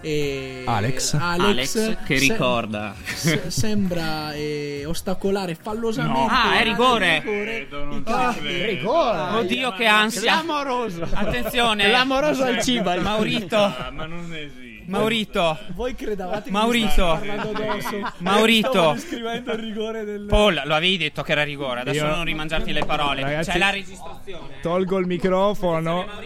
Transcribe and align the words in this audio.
eh, 0.00 0.62
Alex. 0.66 1.14
Alex, 1.14 1.96
che 2.06 2.18
se- 2.18 2.28
ricorda. 2.32 2.94
se- 3.04 3.50
sembra 3.50 4.32
eh, 4.32 4.84
ostacolare 4.86 5.56
fallosamente. 5.60 6.32
Ah, 6.32 6.58
è 6.58 6.62
rigore. 6.64 7.20
Credo, 7.22 8.02
ci 8.06 8.12
Ah, 8.12 8.34
rigore. 8.40 9.18
Oddio, 9.38 9.72
che 9.72 9.86
ansia! 9.86 10.20
Clamoroso. 10.22 11.06
Attenzione, 11.12 11.84
Clamoroso 11.88 12.44
al 12.44 12.62
Cibali. 12.62 13.00
Maurito, 13.02 13.74
ma 13.92 14.06
non 14.06 14.32
esiste. 14.34 14.66
Maurito, 14.88 15.58
Voi 15.74 15.94
credevate 15.94 16.44
che 16.44 16.50
Maurito. 16.50 17.20
Maurito. 18.18 18.70
Stavo 18.70 18.92
descrivendo 18.94 19.52
il 19.52 19.58
rigore 19.58 20.04
del 20.04 20.24
Paul, 20.26 20.62
lo 20.64 20.74
avevi 20.74 20.96
detto 20.96 21.22
che 21.22 21.32
era 21.32 21.42
rigore. 21.44 21.80
Adesso 21.80 22.04
Io- 22.06 22.14
non 22.14 22.24
rimangiarti 22.24 22.72
le 22.72 22.84
parole. 22.84 23.20
Ragazzi- 23.22 23.50
C'è 23.50 23.58
la 23.58 23.70
registrazione. 23.70 24.54
Tolgo 24.62 24.98
il 24.98 25.06
microfono. 25.06 26.06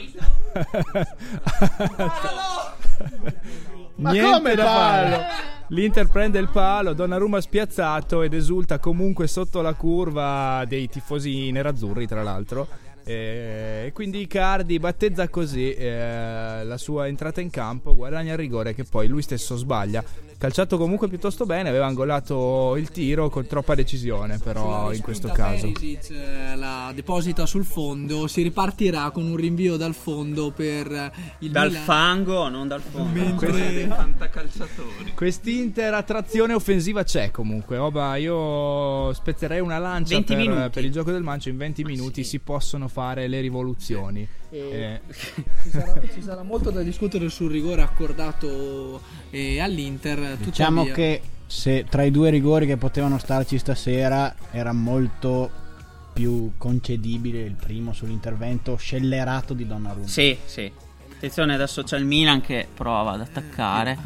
Ma 3.97 4.11
Niente 4.11 4.31
come 4.33 4.55
da 4.55 4.65
palo? 4.65 5.11
fare. 5.17 5.27
L'Inter 5.69 6.09
prende 6.09 6.39
il 6.39 6.49
palo, 6.49 6.93
Donnarumma 6.93 7.41
spiazzato 7.41 8.23
ed 8.23 8.35
esulta 8.35 8.79
comunque 8.79 9.27
sotto 9.27 9.61
la 9.63 9.75
curva 9.75 10.65
dei 10.67 10.89
tifosi 10.89 11.51
nerazzurri, 11.51 12.07
tra 12.07 12.23
l'altro. 12.23 12.69
E 13.05 13.91
quindi 13.95 14.21
Icardi 14.21 14.79
battezza 14.79 15.29
così 15.29 15.73
eh, 15.75 16.65
la 16.65 16.77
sua 16.79 17.07
entrata 17.07 17.41
in 17.41 17.51
campo, 17.51 17.95
guadagna 17.95 18.33
il 18.33 18.39
rigore 18.39 18.75
che 18.75 18.85
poi 18.85 19.09
lui 19.09 19.23
stesso 19.23 19.57
sbaglia. 19.57 20.05
Calciato 20.43 20.77
comunque 20.77 21.07
piuttosto 21.07 21.47
bene, 21.47 21.69
aveva 21.69 21.87
angolato 21.87 22.75
il 22.75 22.91
tiro 22.91 23.29
con 23.29 23.47
troppa 23.47 23.77
decisione, 23.77 24.39
però 24.39 24.93
in 24.93 25.01
questo 25.01 25.29
caso. 25.29 25.71
Perisic 25.71 26.11
eh, 26.11 26.57
la 26.57 26.91
deposita 26.93 27.47
sul 27.47 27.65
fondo, 27.65 28.27
si 28.27 28.43
ripartirà 28.43 29.13
con 29.13 29.25
un 29.25 29.37
rinvio 29.37 29.77
dal 29.77 29.95
fondo 29.95 30.51
per 30.51 30.91
eh, 30.91 31.13
il 31.39 31.53
Dal 31.53 31.69
Milan. 31.69 31.85
fango, 31.85 32.49
non 32.49 32.67
dal 32.67 32.81
fondo. 32.81 33.21
Mentre- 33.21 33.53
Dei 33.53 33.87
fantacalciatori. 33.87 35.13
Quest'Inter 35.15 35.95
a 35.95 36.03
trazione 36.03 36.55
offensiva 36.55 37.05
c'è 37.05 37.31
comunque. 37.31 37.77
Oba, 37.77 38.17
io 38.17 39.13
spezzerei 39.13 39.61
una 39.61 39.79
lancia 39.79 40.15
20 40.15 40.35
per, 40.35 40.43
minuti. 40.43 40.71
per 40.71 40.85
il 40.85 40.91
gioco 40.91 41.13
del 41.13 41.23
mancio. 41.23 41.51
In 41.51 41.57
20 41.57 41.85
minuti 41.85 42.25
si 42.25 42.41
possono 42.41 42.89
fare 42.89 43.29
le 43.29 43.41
rivoluzioni. 43.41 44.27
Eh, 44.51 45.01
ci, 45.63 45.71
sarà, 45.71 46.01
ci 46.13 46.21
sarà 46.21 46.43
molto 46.43 46.71
da 46.71 46.83
discutere 46.83 47.31
sul 47.31 47.51
rigore 47.51 47.81
accordato 47.81 49.01
eh, 49.31 49.61
all'Inter. 49.61 50.32
Diciamo 50.37 50.83
tuttavia- 50.85 50.95
che 50.95 51.23
se 51.47 51.85
tra 51.89 52.03
i 52.03 52.11
due 52.11 52.31
rigori 52.31 52.67
che 52.67 52.77
potevano 52.77 53.19
starci 53.19 53.59
stasera 53.59 54.35
era 54.51 54.73
molto 54.73 55.51
più 56.13 56.53
concedibile 56.59 57.41
il 57.43 57.55
primo 57.55 57.93
sull'intervento 57.93 58.77
scellerato 58.77 59.55
di 59.55 59.67
Donnarumma. 59.67 60.07
Sì, 60.07 60.37
sì. 60.45 60.71
Attenzione, 61.23 61.55
adesso 61.55 61.85
c'è 61.85 61.97
il 61.99 62.05
Milan 62.05 62.41
che 62.41 62.67
prova 62.75 63.13
ad 63.13 63.21
attaccare. 63.21 63.97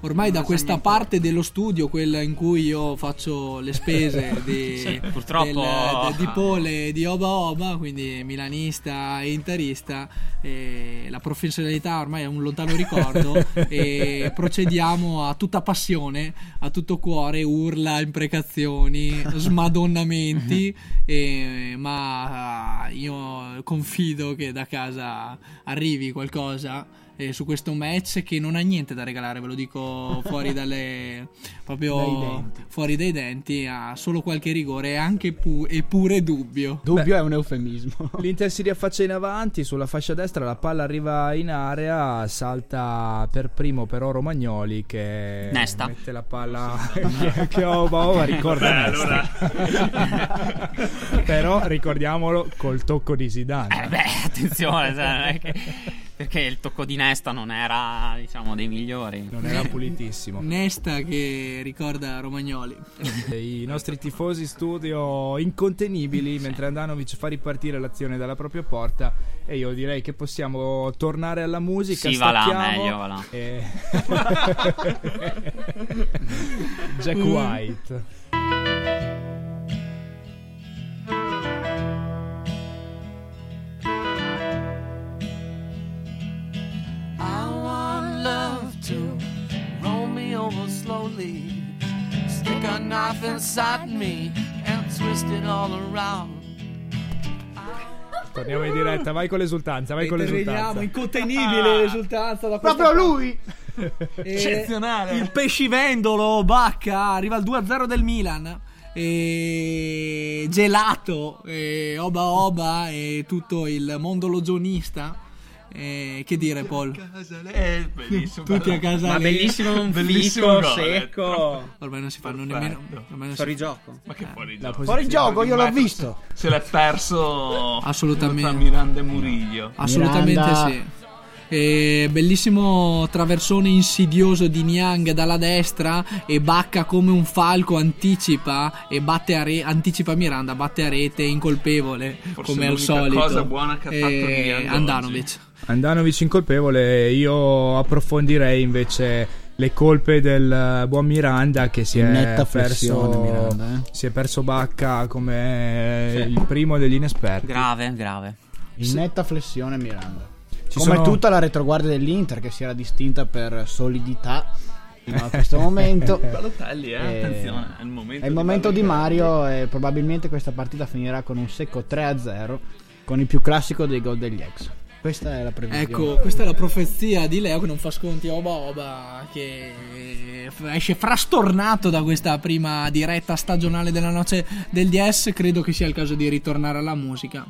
Ormai 0.00 0.30
da 0.30 0.42
questa 0.44 0.78
parte 0.78 1.20
dello 1.20 1.42
studio, 1.42 1.88
quella 1.88 2.22
in 2.22 2.32
cui 2.32 2.62
io 2.62 2.96
faccio 2.96 3.60
le 3.60 3.74
spese 3.74 4.40
di, 4.46 4.78
Sì, 4.78 4.98
purtroppo- 5.12 5.44
del- 5.60 6.16
de- 6.16 6.24
di 6.24 6.30
Pole 6.32 6.86
e 6.86 6.92
di 6.92 7.04
Oba 7.04 7.26
Oba, 7.28 7.76
quindi 7.76 8.22
milanista 8.24 9.20
e 9.20 9.34
interista, 9.34 10.08
eh, 10.40 11.06
la 11.10 11.20
professionalità 11.20 12.00
ormai 12.00 12.22
è 12.22 12.26
un 12.26 12.40
lontano 12.40 12.74
ricordo 12.74 13.44
e 13.68 14.32
procediamo 14.34 15.28
a 15.28 15.34
tutta 15.34 15.60
passione, 15.60 16.32
a 16.60 16.70
tutto 16.70 16.96
cuore, 16.96 17.42
urla, 17.42 18.00
imprecazioni, 18.00 19.22
smadonnamenti, 19.34 20.74
eh, 21.04 21.74
ma 21.76 22.88
eh, 22.88 22.94
io 22.94 23.62
confido 23.64 24.34
che 24.34 24.50
da 24.52 24.64
casa 24.64 25.36
arrivi 25.64 26.10
qualcosa 26.10 26.52
eh, 27.16 27.32
su 27.32 27.44
questo 27.44 27.72
match 27.74 28.22
che 28.24 28.40
non 28.40 28.56
ha 28.56 28.60
niente 28.60 28.92
da 28.94 29.04
regalare, 29.04 29.40
ve 29.40 29.46
lo 29.46 29.54
dico 29.54 30.20
fuori 30.26 30.52
dalle 30.52 31.28
proprio 31.64 31.96
Dai 31.96 32.18
denti. 32.28 32.64
fuori 32.68 32.96
dai 32.96 33.12
denti, 33.12 33.66
ha 33.66 33.94
solo 33.96 34.20
qualche 34.20 34.50
rigore 34.52 34.96
anche 34.96 35.32
pu- 35.32 35.66
e 35.68 35.82
pure 35.82 36.22
dubbio. 36.22 36.80
Dubbio 36.82 37.16
è 37.16 37.20
un 37.20 37.32
eufemismo. 37.32 38.10
L'Inter 38.18 38.50
si 38.50 38.62
riaffaccia 38.62 39.02
in 39.04 39.12
avanti 39.12 39.62
sulla 39.64 39.86
fascia 39.86 40.12
destra, 40.14 40.44
la 40.44 40.56
palla 40.56 40.82
arriva 40.82 41.32
in 41.34 41.50
area, 41.50 42.26
salta 42.26 43.26
per 43.30 43.48
primo 43.50 43.86
però 43.86 44.10
Romagnoli 44.10 44.84
che 44.86 45.50
Nesta. 45.52 45.86
mette 45.86 46.10
la 46.12 46.22
palla 46.22 46.76
che, 46.92 47.46
che 47.48 47.64
Oba 47.64 48.08
Oba 48.08 48.24
ricorda 48.24 48.68
Beh, 48.68 48.90
Nesta. 48.90 50.72
però 51.24 51.66
ricordiamolo 51.66 52.48
col 52.56 52.82
tocco 52.84 53.14
di 53.16 53.30
Zidane. 53.30 53.84
Eh 53.84 53.88
beh, 53.88 54.02
attenzione, 54.24 54.94
cioè, 54.94 55.06
non 55.06 55.22
è 55.22 55.38
che- 55.38 55.54
perché 56.16 56.40
il 56.40 56.60
tocco 56.60 56.84
di 56.84 56.94
Nesta 56.96 57.32
non 57.32 57.50
era, 57.50 58.14
diciamo, 58.16 58.54
dei 58.54 58.68
migliori. 58.68 59.26
Non 59.30 59.44
era 59.46 59.62
pulitissimo. 59.62 60.40
Nesta 60.40 61.00
che 61.00 61.60
ricorda 61.64 62.20
Romagnoli. 62.20 62.76
I 63.32 63.64
nostri 63.66 63.98
tifosi 63.98 64.46
studio 64.46 65.36
incontenibili 65.38 66.38
mentre 66.38 66.66
Andanovic 66.66 67.16
fa 67.16 67.26
ripartire 67.28 67.78
l'azione 67.80 68.16
dalla 68.16 68.36
propria 68.36 68.62
porta 68.62 69.12
e 69.44 69.56
io 69.58 69.72
direi 69.74 70.02
che 70.02 70.12
possiamo 70.12 70.92
tornare 70.96 71.42
alla 71.42 71.58
musica. 71.58 72.08
Sì, 72.08 72.16
va 72.16 72.30
là, 72.30 72.70
meglio, 72.70 72.96
va 72.96 73.06
là. 73.08 73.24
e- 73.30 73.62
Jack 77.00 77.16
White. 77.18 78.22
Inside 93.24 93.86
me 93.86 94.30
and 94.64 94.84
twist 94.96 95.24
it 95.26 95.44
all 95.44 95.72
around. 95.92 96.42
Torniamo 98.32 98.64
in 98.64 98.72
diretta, 98.72 99.12
vai 99.12 99.28
con 99.28 99.38
l'esultanza, 99.38 99.94
vai 99.94 100.08
con 100.08 100.18
Vediamo, 100.18 100.40
l'esultanza. 100.40 100.82
incontenibile 100.82 101.76
l'esultanza 101.82 102.48
da 102.48 102.58
Proprio 102.58 102.86
parte. 102.86 103.00
lui! 103.00 103.38
E 103.76 103.92
Eccezionale. 104.34 105.16
Il 105.18 105.30
pescivendolo 105.30 106.42
Bacca 106.44 107.10
arriva 107.10 107.36
al 107.36 107.44
2-0 107.44 107.86
del 107.86 108.02
Milan. 108.02 108.60
E 108.92 110.46
gelato, 110.48 111.42
e 111.44 111.96
oba 111.98 112.22
oba 112.24 112.88
e 112.90 113.24
tutto 113.26 113.66
il 113.66 113.96
mondo 113.98 114.26
logionista. 114.28 115.16
E 115.76 116.22
che 116.24 116.36
dire, 116.36 116.62
Paul? 116.62 116.94
Eh, 117.52 117.88
bellissimo. 117.92 118.46
Tutti 118.46 118.70
a 118.70 118.78
casa 118.78 119.08
Ma 119.08 119.16
lì. 119.16 119.22
bellissimo 119.24 119.80
un 119.80 119.90
Bellissimo 119.90 120.60
fico 120.60 120.68
gol, 120.74 120.78
eh, 120.84 121.00
secco. 121.00 121.68
Ormai 121.78 122.00
non 122.00 122.10
si 122.10 122.20
fanno 122.20 122.44
nemmeno. 122.44 122.80
ormai 123.10 123.26
non 123.26 123.30
si- 123.30 123.34
Fuori 123.36 123.56
gioco. 123.56 123.98
Ma 124.04 124.14
che 124.14 124.26
fuori 124.32 124.58
gioco. 124.58 124.84
Fuori 124.84 125.08
gioco, 125.08 125.42
io 125.42 125.56
l'ho 125.56 125.70
visto. 125.72 126.20
Se 126.32 126.48
l'è 126.48 126.60
perso 126.60 127.78
Assolutamente. 127.78 128.52
Miranda 128.52 129.00
e 129.00 129.02
Muriglio. 129.02 129.72
Assolutamente 129.74 130.40
Miranda. 130.40 130.68
sì. 130.68 130.82
E 131.46 132.08
bellissimo 132.10 133.06
traversone 133.10 133.68
insidioso 133.68 134.46
di 134.48 134.62
Niang 134.62 135.10
dalla 135.12 135.36
destra 135.36 136.24
e 136.26 136.40
Bacca 136.40 136.84
come 136.84 137.10
un 137.10 137.24
falco 137.24 137.76
anticipa 137.76 138.86
e 138.88 139.00
batte 139.02 139.34
a 139.36 139.42
re- 139.42 139.62
anticipa 139.62 140.14
Miranda, 140.14 140.54
batte 140.54 140.84
a 140.84 140.88
rete 140.88 141.22
incolpevole 141.22 142.16
Forse 142.32 142.52
come 142.52 142.66
al 142.66 142.78
solito. 142.78 143.20
cosa 143.20 143.44
buona 143.44 143.76
che 143.76 143.88
ha 143.88 143.90
fatto 143.92 144.06
E 144.12 144.42
Niang 144.42 144.68
Andanovic. 144.74 145.38
Andanovic 145.66 146.20
incolpevole, 146.20 147.10
io 147.10 147.78
approfondirei 147.78 148.60
invece 148.62 149.26
le 149.56 149.72
colpe 149.72 150.20
del 150.20 150.84
buon 150.88 151.06
Miranda 151.06 151.70
che 151.70 151.84
si 151.84 152.00
è 152.00 152.04
perso 152.04 152.44
flessione, 152.44 153.16
Miranda, 153.16 153.64
eh. 153.74 153.88
si 153.92 154.06
è 154.06 154.10
perso 154.10 154.42
Bacca 154.42 155.06
come 155.06 156.12
eh, 156.14 156.20
il 156.28 156.44
primo 156.46 156.76
degli 156.76 156.94
inesperti. 156.94 157.46
Grave, 157.46 157.94
grave. 157.94 158.34
In 158.76 158.92
netta 158.94 159.22
flessione 159.22 159.76
Miranda. 159.78 160.28
Ci 160.68 160.78
Come 160.80 160.94
sono- 160.96 161.02
tutta 161.02 161.28
la 161.28 161.38
retroguardia 161.38 161.90
dell'Inter 161.90 162.40
che 162.40 162.50
si 162.50 162.64
era 162.64 162.72
distinta 162.72 163.24
per 163.26 163.62
solidità 163.66 164.52
fino 165.04 165.24
a 165.24 165.28
questo 165.30 165.58
momento. 165.60 166.18
Balotelli, 166.30 166.92
eh, 166.92 166.96
Eh, 166.96 167.18
attenzione, 167.24 167.66
è 167.78 167.82
il 167.82 167.88
momento 167.88 168.24
È 168.24 168.26
il 168.28 168.32
di 168.32 168.38
momento 168.38 168.70
di 168.70 168.80
Balotelli. 168.82 169.18
Mario 169.20 169.46
e 169.62 169.66
probabilmente 169.68 170.28
questa 170.28 170.50
partita 170.50 170.84
finirà 170.86 171.22
con 171.22 171.36
un 171.38 171.48
secco 171.48 171.84
3-0 171.88 172.58
con 173.04 173.20
il 173.20 173.26
più 173.26 173.40
classico 173.40 173.86
dei 173.86 174.00
gol 174.00 174.18
degli 174.18 174.40
ex. 174.42 174.68
Questa 175.04 175.38
è 175.38 175.42
la 175.42 175.52
previsione. 175.52 175.84
Ecco, 175.84 176.16
questa 176.16 176.44
è 176.44 176.46
la 176.46 176.54
profezia 176.54 177.28
di 177.28 177.38
Leo 177.38 177.60
che 177.60 177.66
non 177.66 177.76
fa 177.76 177.90
sconti 177.90 178.26
a 178.28 178.32
Oba 178.32 178.48
Oba 178.48 179.28
che 179.30 179.70
esce 180.72 180.94
frastornato 180.94 181.90
da 181.90 182.02
questa 182.02 182.38
prima 182.38 182.88
diretta 182.88 183.36
stagionale 183.36 183.92
della 183.92 184.08
noce 184.08 184.46
del 184.70 184.88
DS. 184.88 185.32
Credo 185.34 185.60
che 185.60 185.74
sia 185.74 185.86
il 185.86 185.92
caso 185.92 186.14
di 186.14 186.26
ritornare 186.30 186.78
alla 186.78 186.94
musica. 186.94 187.46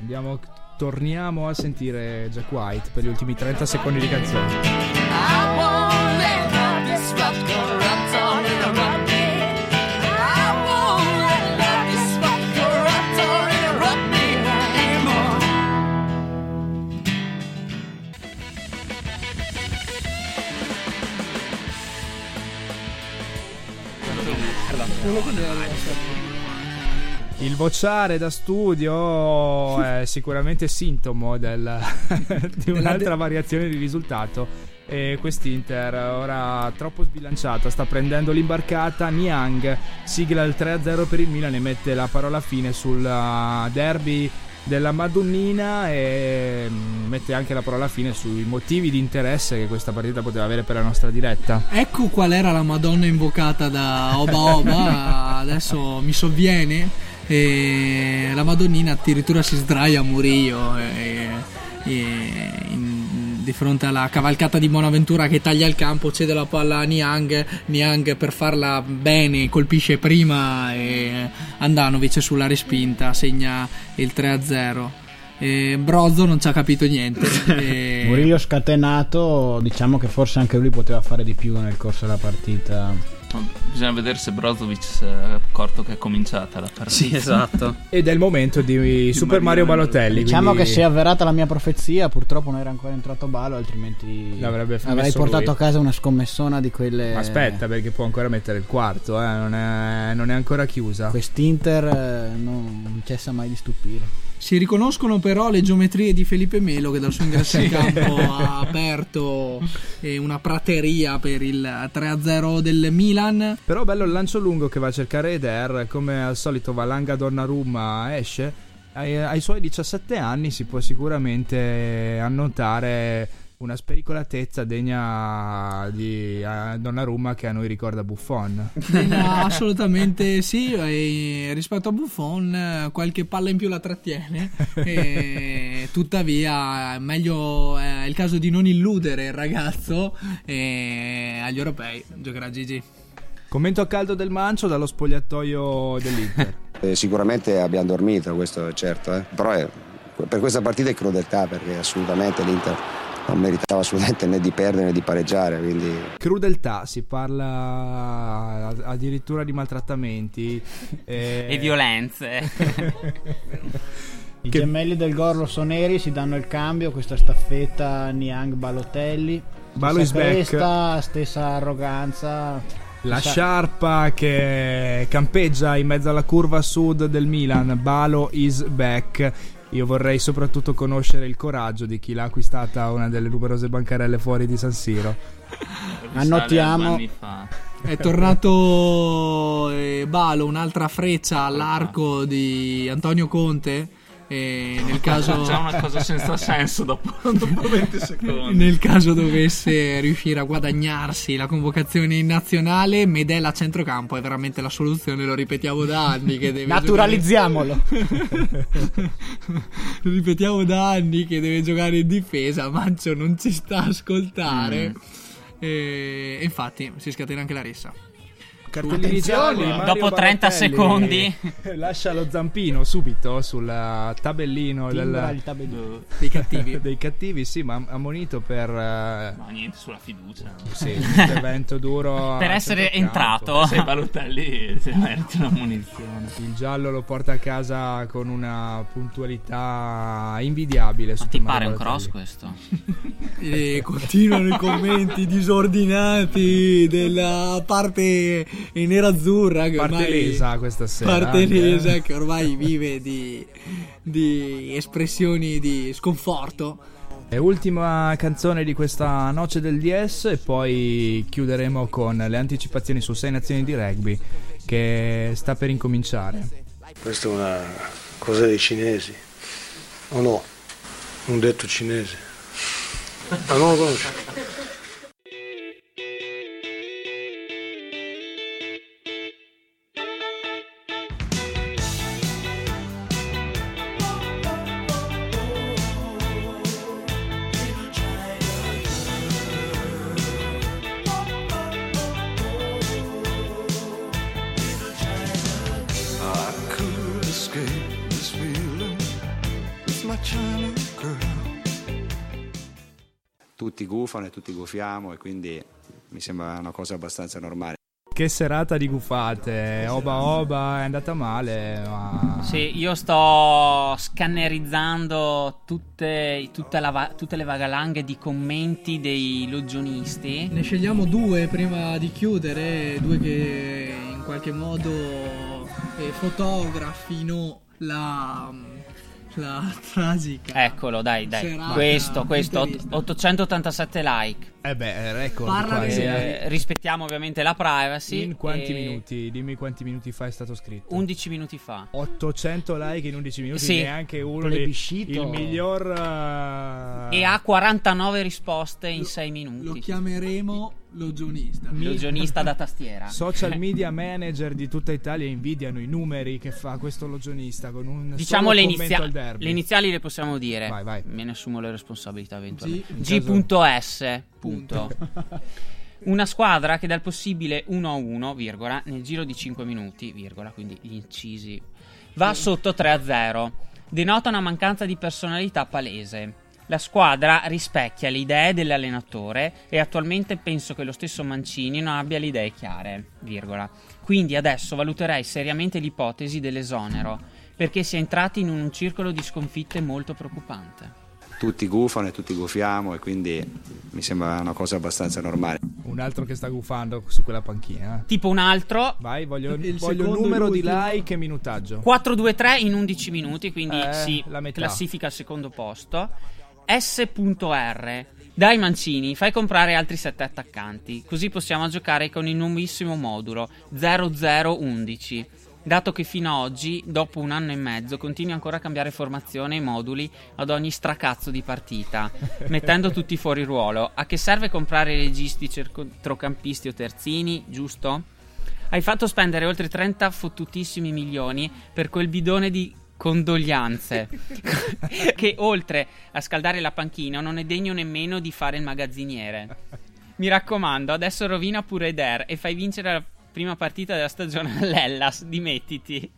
Andiamo, 0.00 0.40
torniamo 0.76 1.46
a 1.46 1.54
sentire 1.54 2.28
Jack 2.32 2.50
White 2.50 2.90
per 2.92 3.04
gli 3.04 3.08
ultimi 3.08 3.36
30 3.36 3.64
secondi 3.66 4.00
di 4.00 4.08
canzone. 4.08 4.52
I 4.64 5.56
won't 5.56 6.18
let 6.18 7.63
Il 27.38 27.56
vociare 27.56 28.16
da 28.16 28.30
studio 28.30 29.80
è 29.82 30.04
sicuramente 30.06 30.66
sintomo 30.68 31.36
del- 31.36 31.78
di 32.56 32.70
un'altra 32.70 33.14
variazione 33.14 33.68
di 33.68 33.76
risultato. 33.76 34.72
E 34.86 35.16
quest'Inter 35.18 35.94
ora 35.94 36.70
troppo 36.76 37.04
sbilanciata, 37.04 37.70
sta 37.70 37.84
prendendo 37.86 38.32
l'imbarcata. 38.32 39.08
Niang 39.08 39.76
sigla 40.04 40.42
il 40.44 40.54
3-0 40.56 41.08
per 41.08 41.20
il 41.20 41.28
Milan 41.28 41.54
e 41.54 41.58
mette 41.58 41.94
la 41.94 42.06
parola 42.10 42.40
fine 42.40 42.72
sul 42.72 43.02
uh, 43.02 43.70
derby 43.70 44.30
della 44.64 44.92
Madonnina 44.92 45.90
e 45.92 46.66
mm, 46.68 47.06
mette 47.08 47.34
anche 47.34 47.54
la 47.54 47.62
parola 47.62 47.86
fine 47.88 48.12
sui 48.14 48.44
motivi 48.44 48.90
di 48.90 48.98
interesse 48.98 49.56
che 49.58 49.66
questa 49.66 49.92
partita 49.92 50.22
poteva 50.22 50.44
avere 50.44 50.62
per 50.62 50.76
la 50.76 50.82
nostra 50.82 51.10
diretta. 51.10 51.64
Ecco 51.70 52.08
qual 52.08 52.32
era 52.32 52.50
la 52.50 52.62
Madonna 52.62 53.06
invocata 53.06 53.68
da 53.68 54.18
Oba 54.18 54.38
Oba, 54.56 55.36
adesso 55.44 56.00
mi 56.00 56.12
sovviene. 56.12 56.88
E 57.26 58.32
la 58.34 58.42
Madonnina 58.42 58.92
addirittura 58.92 59.40
si 59.42 59.56
sdraia 59.56 60.00
a 60.00 60.02
Murillo 60.02 60.76
e- 60.76 61.28
e 61.84 61.92
in- 62.68 62.83
di 63.44 63.52
fronte 63.52 63.86
alla 63.86 64.08
cavalcata 64.10 64.58
di 64.58 64.68
Bonaventura 64.68 65.28
che 65.28 65.40
taglia 65.40 65.66
il 65.66 65.76
campo, 65.76 66.10
cede 66.10 66.34
la 66.34 66.46
palla 66.46 66.78
a 66.78 66.82
Niang. 66.82 67.46
Niang 67.66 68.16
per 68.16 68.32
farla 68.32 68.82
bene 68.82 69.48
colpisce 69.48 69.98
prima 69.98 70.74
e 70.74 71.30
Andanovic 71.58 72.20
sulla 72.20 72.48
respinta 72.48 73.12
segna 73.12 73.68
il 73.96 74.12
3-0. 74.16 74.88
E 75.38 75.76
Brozzo 75.78 76.24
non 76.24 76.40
ci 76.40 76.48
ha 76.48 76.52
capito 76.52 76.86
niente. 76.86 77.20
E- 77.54 78.04
Murillo 78.06 78.38
scatenato, 78.38 79.60
diciamo 79.62 79.98
che 79.98 80.08
forse 80.08 80.38
anche 80.38 80.58
lui 80.58 80.70
poteva 80.70 81.00
fare 81.00 81.22
di 81.22 81.34
più 81.34 81.58
nel 81.60 81.76
corso 81.76 82.06
della 82.06 82.18
partita. 82.18 83.13
Bisogna 83.70 83.92
vedere 83.92 84.18
se 84.18 84.30
Brozovic 84.32 84.82
si 84.82 85.04
è 85.04 85.08
accorto 85.08 85.82
che 85.82 85.92
è 85.92 85.98
cominciata 85.98 86.60
la 86.60 86.68
partita. 86.72 86.90
Sì, 86.90 87.14
esatto. 87.14 87.74
Ed 87.90 88.08
è 88.08 88.12
il 88.12 88.18
momento 88.18 88.60
di 88.60 89.12
Super 89.12 89.40
Mario 89.40 89.66
Balotelli. 89.66 90.22
Diciamo 90.22 90.50
quindi 90.50 90.68
che 90.68 90.74
si 90.74 90.80
è 90.80 90.82
avverata 90.84 91.24
la 91.24 91.32
mia 91.32 91.46
profezia, 91.46 92.08
purtroppo 92.08 92.50
non 92.50 92.60
era 92.60 92.70
ancora 92.70 92.92
entrato 92.92 93.26
Balo, 93.26 93.56
altrimenti 93.56 94.38
L'avrebbe 94.38 94.80
avrei 94.84 95.12
portato 95.12 95.44
lui. 95.44 95.52
a 95.52 95.54
casa 95.56 95.78
una 95.78 95.92
scommessona 95.92 96.60
di 96.60 96.70
quelle... 96.70 97.14
Aspetta, 97.14 97.66
perché 97.66 97.90
può 97.90 98.04
ancora 98.04 98.28
mettere 98.28 98.58
il 98.58 98.64
quarto, 98.66 99.20
eh, 99.20 99.26
non, 99.26 99.54
è, 99.54 100.14
non 100.14 100.30
è 100.30 100.34
ancora 100.34 100.66
chiusa. 100.66 101.08
Quest'Inter 101.08 101.84
eh, 101.84 102.36
non 102.36 103.02
cessa 103.04 103.32
mai 103.32 103.48
di 103.48 103.56
stupire. 103.56 104.23
Si 104.44 104.58
riconoscono 104.58 105.20
però 105.20 105.48
le 105.48 105.62
geometrie 105.62 106.12
di 106.12 106.22
Felipe 106.22 106.60
Melo 106.60 106.90
che 106.90 106.98
dal 106.98 107.14
suo 107.14 107.24
ingresso 107.24 107.58
in 107.58 107.70
campo 107.70 108.16
ha 108.20 108.58
aperto 108.58 109.58
eh, 110.00 110.18
una 110.18 110.38
prateria 110.38 111.18
per 111.18 111.40
il 111.40 111.62
3-0 111.62 112.58
del 112.58 112.88
Milan. 112.90 113.56
Però 113.64 113.84
bello 113.84 114.04
il 114.04 114.12
lancio 114.12 114.38
lungo 114.38 114.68
che 114.68 114.78
va 114.78 114.88
a 114.88 114.92
cercare 114.92 115.32
Eder, 115.32 115.86
come 115.88 116.22
al 116.22 116.36
solito 116.36 116.74
Valanga 116.74 117.16
Donnarumma 117.16 118.18
esce. 118.18 118.52
Ai, 118.92 119.16
ai 119.16 119.40
suoi 119.40 119.60
17 119.60 120.18
anni 120.18 120.50
si 120.50 120.64
può 120.64 120.78
sicuramente 120.78 122.18
annotare 122.20 123.43
una 123.64 123.76
spericolatezza 123.76 124.64
degna 124.64 125.88
di 125.90 126.42
eh, 126.42 126.78
Donnarumma 126.78 127.34
che 127.34 127.46
a 127.46 127.52
noi 127.52 127.66
ricorda 127.66 128.04
Buffon. 128.04 128.70
Assolutamente 129.10 130.42
sì, 130.42 130.74
e 130.74 131.52
rispetto 131.54 131.88
a 131.88 131.92
Buffon 131.92 132.54
eh, 132.54 132.90
qualche 132.92 133.24
palla 133.24 133.48
in 133.48 133.56
più 133.56 133.68
la 133.68 133.80
trattiene. 133.80 134.50
E 134.84 135.88
tuttavia, 135.92 136.98
meglio 136.98 137.78
è 137.78 138.04
il 138.04 138.14
caso 138.14 138.38
di 138.38 138.50
non 138.50 138.66
illudere 138.66 139.26
il 139.26 139.32
ragazzo 139.32 140.16
e 140.44 141.40
agli 141.42 141.58
europei 141.58 142.04
giocherà 142.16 142.50
Gigi. 142.50 142.82
Commento 143.48 143.80
a 143.80 143.86
caldo 143.86 144.14
del 144.14 144.30
Mancio 144.30 144.66
dallo 144.66 144.86
spogliatoio 144.86 145.98
dell'Inter. 146.00 146.62
Eh, 146.80 146.96
sicuramente 146.96 147.60
abbiamo 147.60 147.86
dormito, 147.86 148.34
questo 148.34 148.66
è 148.66 148.72
certo, 148.74 149.14
eh. 149.14 149.24
però 149.34 149.52
è- 149.52 149.66
per 150.28 150.38
questa 150.38 150.60
partita 150.60 150.90
è 150.90 150.94
crudeltà 150.94 151.46
perché 151.46 151.78
assolutamente 151.78 152.44
l'Inter 152.44 152.76
non 153.26 153.40
meritava 153.40 153.80
assolutamente 153.80 154.26
né 154.26 154.38
di 154.40 154.50
perdere 154.50 154.86
né 154.86 154.92
di 154.92 155.00
pareggiare, 155.00 155.58
quindi 155.58 155.90
Crudeltà, 156.18 156.84
si 156.86 157.02
parla 157.02 158.72
addirittura 158.84 159.44
di 159.44 159.52
maltrattamenti 159.52 160.60
eh, 161.04 161.46
E 161.48 161.58
violenze. 161.58 162.50
I 164.42 164.50
Che- 164.50 164.58
gemelli 164.58 164.94
del 164.96 165.14
gol 165.14 165.36
rossoneri 165.36 165.98
si 165.98 166.12
danno 166.12 166.36
il 166.36 166.46
cambio, 166.46 166.90
questa 166.90 167.16
staffetta 167.16 168.10
Niang 168.10 168.52
Balotelli. 168.54 169.42
Balo 169.72 170.00
is 170.00 170.08
stessa 170.10 170.22
back. 170.24 170.48
cresta, 170.48 171.00
stessa 171.00 171.46
arroganza. 171.56 172.62
La 173.06 173.20
Sa- 173.20 173.30
sciarpa 173.30 174.12
che 174.14 175.06
campeggia 175.10 175.76
in 175.76 175.86
mezzo 175.86 176.10
alla 176.10 176.22
curva 176.24 176.60
sud 176.62 177.06
del 177.06 177.26
Milan, 177.26 177.78
Balo 177.82 178.28
is 178.32 178.62
back. 178.64 179.32
Io 179.74 179.86
vorrei 179.86 180.20
soprattutto 180.20 180.72
conoscere 180.72 181.26
il 181.26 181.34
coraggio 181.34 181.84
di 181.84 181.98
chi 181.98 182.14
l'ha 182.14 182.22
acquistata 182.22 182.92
una 182.92 183.08
delle 183.08 183.28
numerose 183.28 183.68
bancarelle 183.68 184.18
fuori 184.18 184.46
di 184.46 184.56
San 184.56 184.70
Siro. 184.70 185.16
Annotiamo. 186.12 186.96
È 187.82 187.96
tornato 187.96 189.70
eh, 189.70 190.06
Balo, 190.08 190.46
un'altra 190.46 190.86
freccia 190.86 191.40
all'arco 191.40 192.24
di 192.24 192.88
Antonio 192.88 193.26
Conte 193.26 193.88
E 194.26 194.80
nel 194.86 195.00
caso 195.00 195.42
C'è 195.46 195.54
una 195.54 195.80
cosa 195.80 196.00
senza 196.00 196.36
senso 196.36 196.84
dopo, 196.84 197.12
dopo 197.30 197.68
20 197.68 197.98
secondi. 197.98 198.56
nel 198.56 198.78
caso 198.78 199.12
dovesse 199.12 200.00
riuscire 200.00 200.40
a 200.40 200.44
guadagnarsi 200.44 201.36
la 201.36 201.46
convocazione 201.46 202.16
in 202.16 202.26
nazionale, 202.26 203.04
Medella 203.06 203.48
a 203.48 203.52
centrocampo 203.52 204.16
è 204.16 204.20
veramente 204.22 204.62
la 204.62 204.70
soluzione, 204.70 205.24
lo 205.24 205.34
ripetiamo 205.34 205.84
da 205.84 206.06
anni 206.08 206.38
che 206.38 206.52
deve 206.52 206.66
Naturalizziamolo. 206.66 207.78
giocare- 207.88 209.04
lo 210.02 210.10
ripetiamo 210.10 210.64
da 210.64 210.90
anni 210.90 211.26
che 211.26 211.40
deve 211.40 211.62
giocare 211.62 211.98
in 211.98 212.06
difesa, 212.08 212.70
Mancio 212.70 213.14
non 213.14 213.36
ci 213.38 213.52
sta 213.52 213.84
a 213.84 213.86
ascoltare. 213.88 214.88
Mm. 214.90 214.92
E 215.58 216.38
e 216.40 216.44
infatti 216.44 216.92
si 216.96 217.10
scatena 217.10 217.40
anche 217.40 217.54
la 217.54 217.62
rissa. 217.62 217.92
Cartellini 218.80 219.20
gialli, 219.20 219.62
eh. 219.62 219.66
Mario 219.68 219.94
Dopo 219.94 220.12
30 220.12 220.48
Balotelli 220.48 220.70
secondi. 220.72 221.34
lascia 221.76 222.12
lo 222.12 222.26
zampino 222.30 222.82
subito 222.84 223.40
sul 223.42 223.68
eh, 223.68 224.14
tabellino 224.20 224.88
Timbra 224.88 225.04
del- 225.28 225.36
il 225.36 225.42
tabellino. 225.42 226.02
Dei 226.18 226.28
cattivi. 226.28 226.80
dei 226.82 226.96
cattivi, 226.98 227.44
sì, 227.44 227.62
ma 227.62 227.82
ammonito 227.88 228.40
per 228.40 228.68
eh, 228.70 229.34
No, 229.36 229.46
niente 229.50 229.76
sulla 229.76 229.98
fiducia. 229.98 230.52
sì, 230.72 230.92
intervento 230.98 231.78
duro 231.78 232.36
Per 232.38 232.50
a 232.50 232.54
essere 232.54 232.92
entrato. 232.92 233.64
Se 233.66 233.82
Balotelli 233.82 234.76
si 234.80 234.90
merita 234.90 235.36
una 235.38 235.50
munizione. 235.50 236.28
Il 236.38 236.54
giallo 236.54 236.90
lo 236.90 237.02
porta 237.02 237.32
a 237.32 237.36
casa 237.38 238.06
con 238.06 238.28
una 238.28 238.84
puntualità 238.92 240.36
invidiabile. 240.40 241.16
su 241.16 241.28
Ti 241.28 241.38
Mario 241.40 241.58
pare 241.58 241.70
un 241.70 241.76
cross 241.78 242.08
questo? 242.08 242.52
E 243.40 243.80
continuano 243.82 244.54
i 244.54 244.56
commenti 244.56 245.26
disordinati 245.26 246.86
della 246.88 247.62
parte 247.66 248.46
nerazzurra 248.72 249.68
che 249.68 249.76
Parte 249.76 249.94
ormai 249.94 250.10
lesa 250.10 250.58
questa 250.58 250.86
sera. 250.86 251.10
parte 251.18 251.42
anche, 251.42 251.94
eh. 251.96 252.02
che 252.02 252.14
ormai 252.14 252.56
vive 252.56 253.00
di, 253.00 253.44
di 254.02 254.74
espressioni 254.76 255.58
di 255.60 255.92
sconforto. 255.94 256.78
E 257.28 257.38
ultima 257.38 258.14
canzone 258.16 258.64
di 258.64 258.74
questa 258.74 259.30
noce 259.30 259.60
del 259.60 259.78
DS 259.80 260.26
e 260.26 260.36
poi 260.36 261.24
chiuderemo 261.28 261.88
con 261.88 262.16
le 262.16 262.36
anticipazioni 262.36 263.00
su 263.00 263.12
6 263.12 263.30
nazioni 263.30 263.64
di 263.64 263.74
rugby 263.74 264.18
che 264.64 265.32
sta 265.34 265.54
per 265.54 265.70
incominciare. 265.70 266.46
Questa 267.00 267.28
è 267.28 267.30
una 267.32 267.60
cosa 268.18 268.46
dei 268.46 268.58
cinesi. 268.58 269.12
O 270.10 270.20
no? 270.20 270.42
Un 271.26 271.40
detto 271.40 271.66
cinese. 271.66 272.16
Ah, 273.30 273.56
non 273.56 273.70
lo 273.70 273.76
conosci? 273.76 274.06
Tutti 304.14 304.20
gufano 304.20 304.26
e 304.26 304.30
tutti 304.30 304.52
gufiamo 304.52 305.12
e 305.12 305.16
quindi 305.16 305.64
mi 306.10 306.20
sembra 306.20 306.58
una 306.58 306.70
cosa 306.70 306.94
abbastanza 306.94 307.40
normale. 307.40 307.74
Che 308.14 308.28
serata 308.28 308.76
di 308.76 308.86
gufate, 308.86 309.86
oba 309.88 310.22
oba 310.22 310.78
è 310.78 310.84
andata 310.84 311.14
male, 311.14 311.82
ma... 311.84 312.38
Sì, 312.42 312.78
io 312.78 312.94
sto 312.94 313.96
scannerizzando 313.98 315.62
tutte, 315.66 316.48
tutta 316.52 316.78
la 316.78 316.90
va- 316.90 317.12
tutte 317.16 317.34
le 317.34 317.42
vagalanghe 317.42 318.04
di 318.04 318.16
commenti 318.16 319.00
dei 319.00 319.48
loggionisti. 319.50 320.46
Ne 320.46 320.62
scegliamo 320.62 321.06
due 321.06 321.48
prima 321.48 321.98
di 321.98 322.12
chiudere, 322.12 323.00
due 323.00 323.18
che 323.18 323.96
in 324.12 324.22
qualche 324.24 324.52
modo 324.52 324.90
eh, 325.98 326.12
fotografino 326.12 327.62
la, 327.78 328.48
la 329.34 329.62
tragica. 329.92 330.64
Eccolo, 330.64 331.02
dai, 331.02 331.26
dai. 331.26 331.40
Serata 331.40 331.72
Questo, 331.72 332.24
questo, 332.24 332.60
ot- 332.60 332.66
interista. 332.66 332.96
887 332.96 334.02
like. 334.02 334.52
Eh 334.66 334.74
beh, 334.76 335.12
record 335.12 335.50
Parla 335.50 335.76
quasi. 335.76 335.98
bene. 336.00 336.40
Eh, 336.40 336.48
rispettiamo 336.48 337.04
ovviamente 337.04 337.42
la 337.42 337.54
privacy. 337.54 338.22
In 338.22 338.34
quanti 338.36 338.72
e 338.74 338.80
minuti? 338.86 339.30
Dimmi 339.30 339.56
quanti 339.56 339.84
minuti 339.84 340.10
fa 340.10 340.24
è 340.26 340.30
stato 340.30 340.54
scritto. 340.54 340.94
11 340.94 341.28
minuti 341.28 341.58
fa. 341.58 341.86
800 341.90 342.74
like 342.78 343.06
in 343.06 343.14
11 343.14 343.42
minuti, 343.42 343.60
Sì. 343.62 343.74
neanche 343.82 344.22
uno 344.22 344.48
dei, 344.48 344.74
il 344.90 345.26
miglior 345.26 345.86
eh, 347.10 347.16
E 347.18 347.24
ha 347.24 347.38
49 347.40 348.22
risposte 348.22 348.88
in 348.88 349.04
6 349.04 349.26
Lo 349.28 349.32
minuti. 349.50 349.80
chiameremo 349.80 350.72
logionista. 350.92 351.68
Logionista 351.70 352.42
da 352.42 352.54
tastiera. 352.54 353.08
social 353.12 353.58
media 353.58 353.90
manager 353.90 354.54
di 354.54 354.66
tutta 354.68 354.92
Italia 354.92 355.26
invidiano 355.26 355.78
i 355.78 355.86
numeri 355.86 356.38
che 356.38 356.52
fa 356.52 356.78
questo 356.78 357.06
logionista 357.06 357.70
con 357.70 357.86
un 357.86 358.14
Diciamo 358.16 358.48
solo 358.48 358.54
le, 358.54 358.62
commento 358.62 358.82
inizia- 358.82 359.04
al 359.04 359.10
derby. 359.10 359.44
le 359.44 359.50
iniziali 359.50 359.90
le 359.90 360.00
possiamo 360.00 360.38
dire. 360.38 360.68
Vai, 360.68 360.84
vai. 360.84 361.02
Me 361.04 361.24
ne 361.24 361.32
assumo 361.32 361.60
le 361.60 361.70
responsabilità 361.70 362.38
eventuali. 362.38 362.82
G- 362.96 363.20
G.S. 363.20 364.22
Punto. 364.44 364.90
Una 366.04 366.26
squadra 366.26 366.78
che 366.78 366.86
dal 366.86 367.00
possibile 367.00 367.64
1-1, 367.70 368.34
virgola, 368.34 368.82
nel 368.84 369.02
giro 369.02 369.24
di 369.24 369.34
5 369.34 369.64
minuti, 369.64 370.12
virgola, 370.12 370.50
quindi 370.50 370.76
gli 370.82 370.92
incisi, 370.92 371.58
va 372.14 372.34
sotto 372.34 372.70
3-0. 372.70 373.50
Denota 373.88 374.28
una 374.28 374.40
mancanza 374.40 374.84
di 374.84 374.98
personalità 374.98 375.64
palese. 375.64 376.42
La 376.66 376.76
squadra 376.76 377.42
rispecchia 377.46 378.10
le 378.10 378.18
idee 378.18 378.52
dell'allenatore 378.52 379.52
e 379.70 379.78
attualmente 379.78 380.36
penso 380.36 380.74
che 380.74 380.84
lo 380.84 380.92
stesso 380.92 381.24
Mancini 381.24 381.80
non 381.80 381.94
abbia 381.94 382.18
le 382.18 382.26
idee 382.26 382.52
chiare, 382.52 383.04
virgola. 383.20 383.70
Quindi 384.02 384.36
adesso 384.36 384.76
valuterei 384.76 385.24
seriamente 385.24 385.78
l'ipotesi 385.78 386.38
dell'esonero, 386.40 387.18
perché 387.56 387.82
si 387.82 387.96
è 387.96 387.98
entrati 387.98 388.40
in 388.40 388.50
un 388.50 388.70
circolo 388.70 389.10
di 389.10 389.22
sconfitte 389.22 389.80
molto 389.80 390.12
preoccupante. 390.12 391.03
Tutti 391.44 391.68
gufano 391.68 392.08
e 392.08 392.10
tutti 392.10 392.32
gufiamo 392.34 392.94
e 392.94 392.98
quindi 392.98 393.42
mi 393.90 394.00
sembra 394.02 394.40
una 394.40 394.52
cosa 394.54 394.76
abbastanza 394.76 395.20
normale. 395.20 395.58
Un 395.82 396.00
altro 396.00 396.24
che 396.24 396.34
sta 396.34 396.48
gufando 396.48 397.02
su 397.08 397.22
quella 397.22 397.42
panchina. 397.42 398.00
eh. 398.00 398.06
Tipo 398.06 398.28
un 398.28 398.38
altro, 398.38 398.96
Vai, 399.00 399.26
voglio, 399.26 399.52
Il 399.54 399.76
voglio 399.78 400.10
numero 400.18 400.48
di 400.48 400.62
like 400.64 401.12
e 401.12 401.16
minutaggio. 401.18 401.82
4-2-3 401.84 402.60
in 402.64 402.72
11 402.74 403.10
minuti, 403.10 403.52
quindi 403.52 403.78
Eh, 403.78 403.92
si 403.92 404.24
la 404.28 404.40
metà. 404.40 404.60
classifica 404.62 405.06
al 405.06 405.12
secondo 405.12 405.50
posto. 405.50 406.08
S.R. 406.66 408.06
Dai 408.36 408.58
Mancini, 408.58 409.14
fai 409.14 409.30
comprare 409.30 409.74
altri 409.74 409.96
7 409.96 410.22
attaccanti, 410.24 411.04
così 411.06 411.28
possiamo 411.28 411.68
giocare 411.68 412.10
con 412.10 412.26
il 412.26 412.34
nuovissimo 412.34 412.96
modulo 412.96 413.48
0011. 413.68 415.26
Dato 415.66 415.92
che 415.92 416.04
fino 416.04 416.28
ad 416.28 416.50
oggi, 416.50 416.82
dopo 416.84 417.20
un 417.20 417.30
anno 417.30 417.50
e 417.50 417.56
mezzo, 417.56 417.96
continui 417.96 418.34
ancora 418.34 418.58
a 418.58 418.60
cambiare 418.60 418.90
formazione 418.90 419.56
e 419.56 419.60
moduli 419.62 420.10
ad 420.34 420.50
ogni 420.50 420.70
stracazzo 420.70 421.30
di 421.30 421.40
partita, 421.40 422.12
mettendo 422.48 422.90
tutti 422.90 423.16
fuori 423.16 423.44
ruolo. 423.44 423.90
A 423.94 424.04
che 424.04 424.18
serve 424.18 424.50
comprare 424.50 424.94
registi, 424.94 425.48
centrocampisti 425.48 426.68
o 426.68 426.74
terzini, 426.74 427.44
giusto? 427.48 428.02
Hai 428.68 428.82
fatto 428.82 429.06
spendere 429.06 429.46
oltre 429.46 429.68
30 429.68 430.10
fottutissimi 430.10 430.92
milioni 430.92 431.50
per 431.72 431.88
quel 431.88 432.08
bidone 432.08 432.50
di 432.50 432.74
condoglianze 432.98 434.08
che 435.16 435.34
oltre 435.38 435.86
a 436.12 436.20
scaldare 436.20 436.60
la 436.60 436.72
panchina 436.72 437.22
non 437.22 437.38
è 437.38 437.44
degno 437.44 437.72
nemmeno 437.72 438.18
di 438.18 438.30
fare 438.32 438.58
il 438.58 438.62
magazziniere. 438.62 439.56
Mi 440.16 440.28
raccomando, 440.28 440.92
adesso 440.92 441.26
rovina 441.26 441.62
pure 441.62 441.88
Eder 441.88 442.24
e 442.28 442.36
fai 442.36 442.54
vincere 442.54 442.92
la 442.92 443.02
prima 443.34 443.56
partita 443.56 443.94
della 443.96 444.08
stagione 444.08 444.56
all'Ellas, 444.62 445.24
dimettiti. 445.24 446.08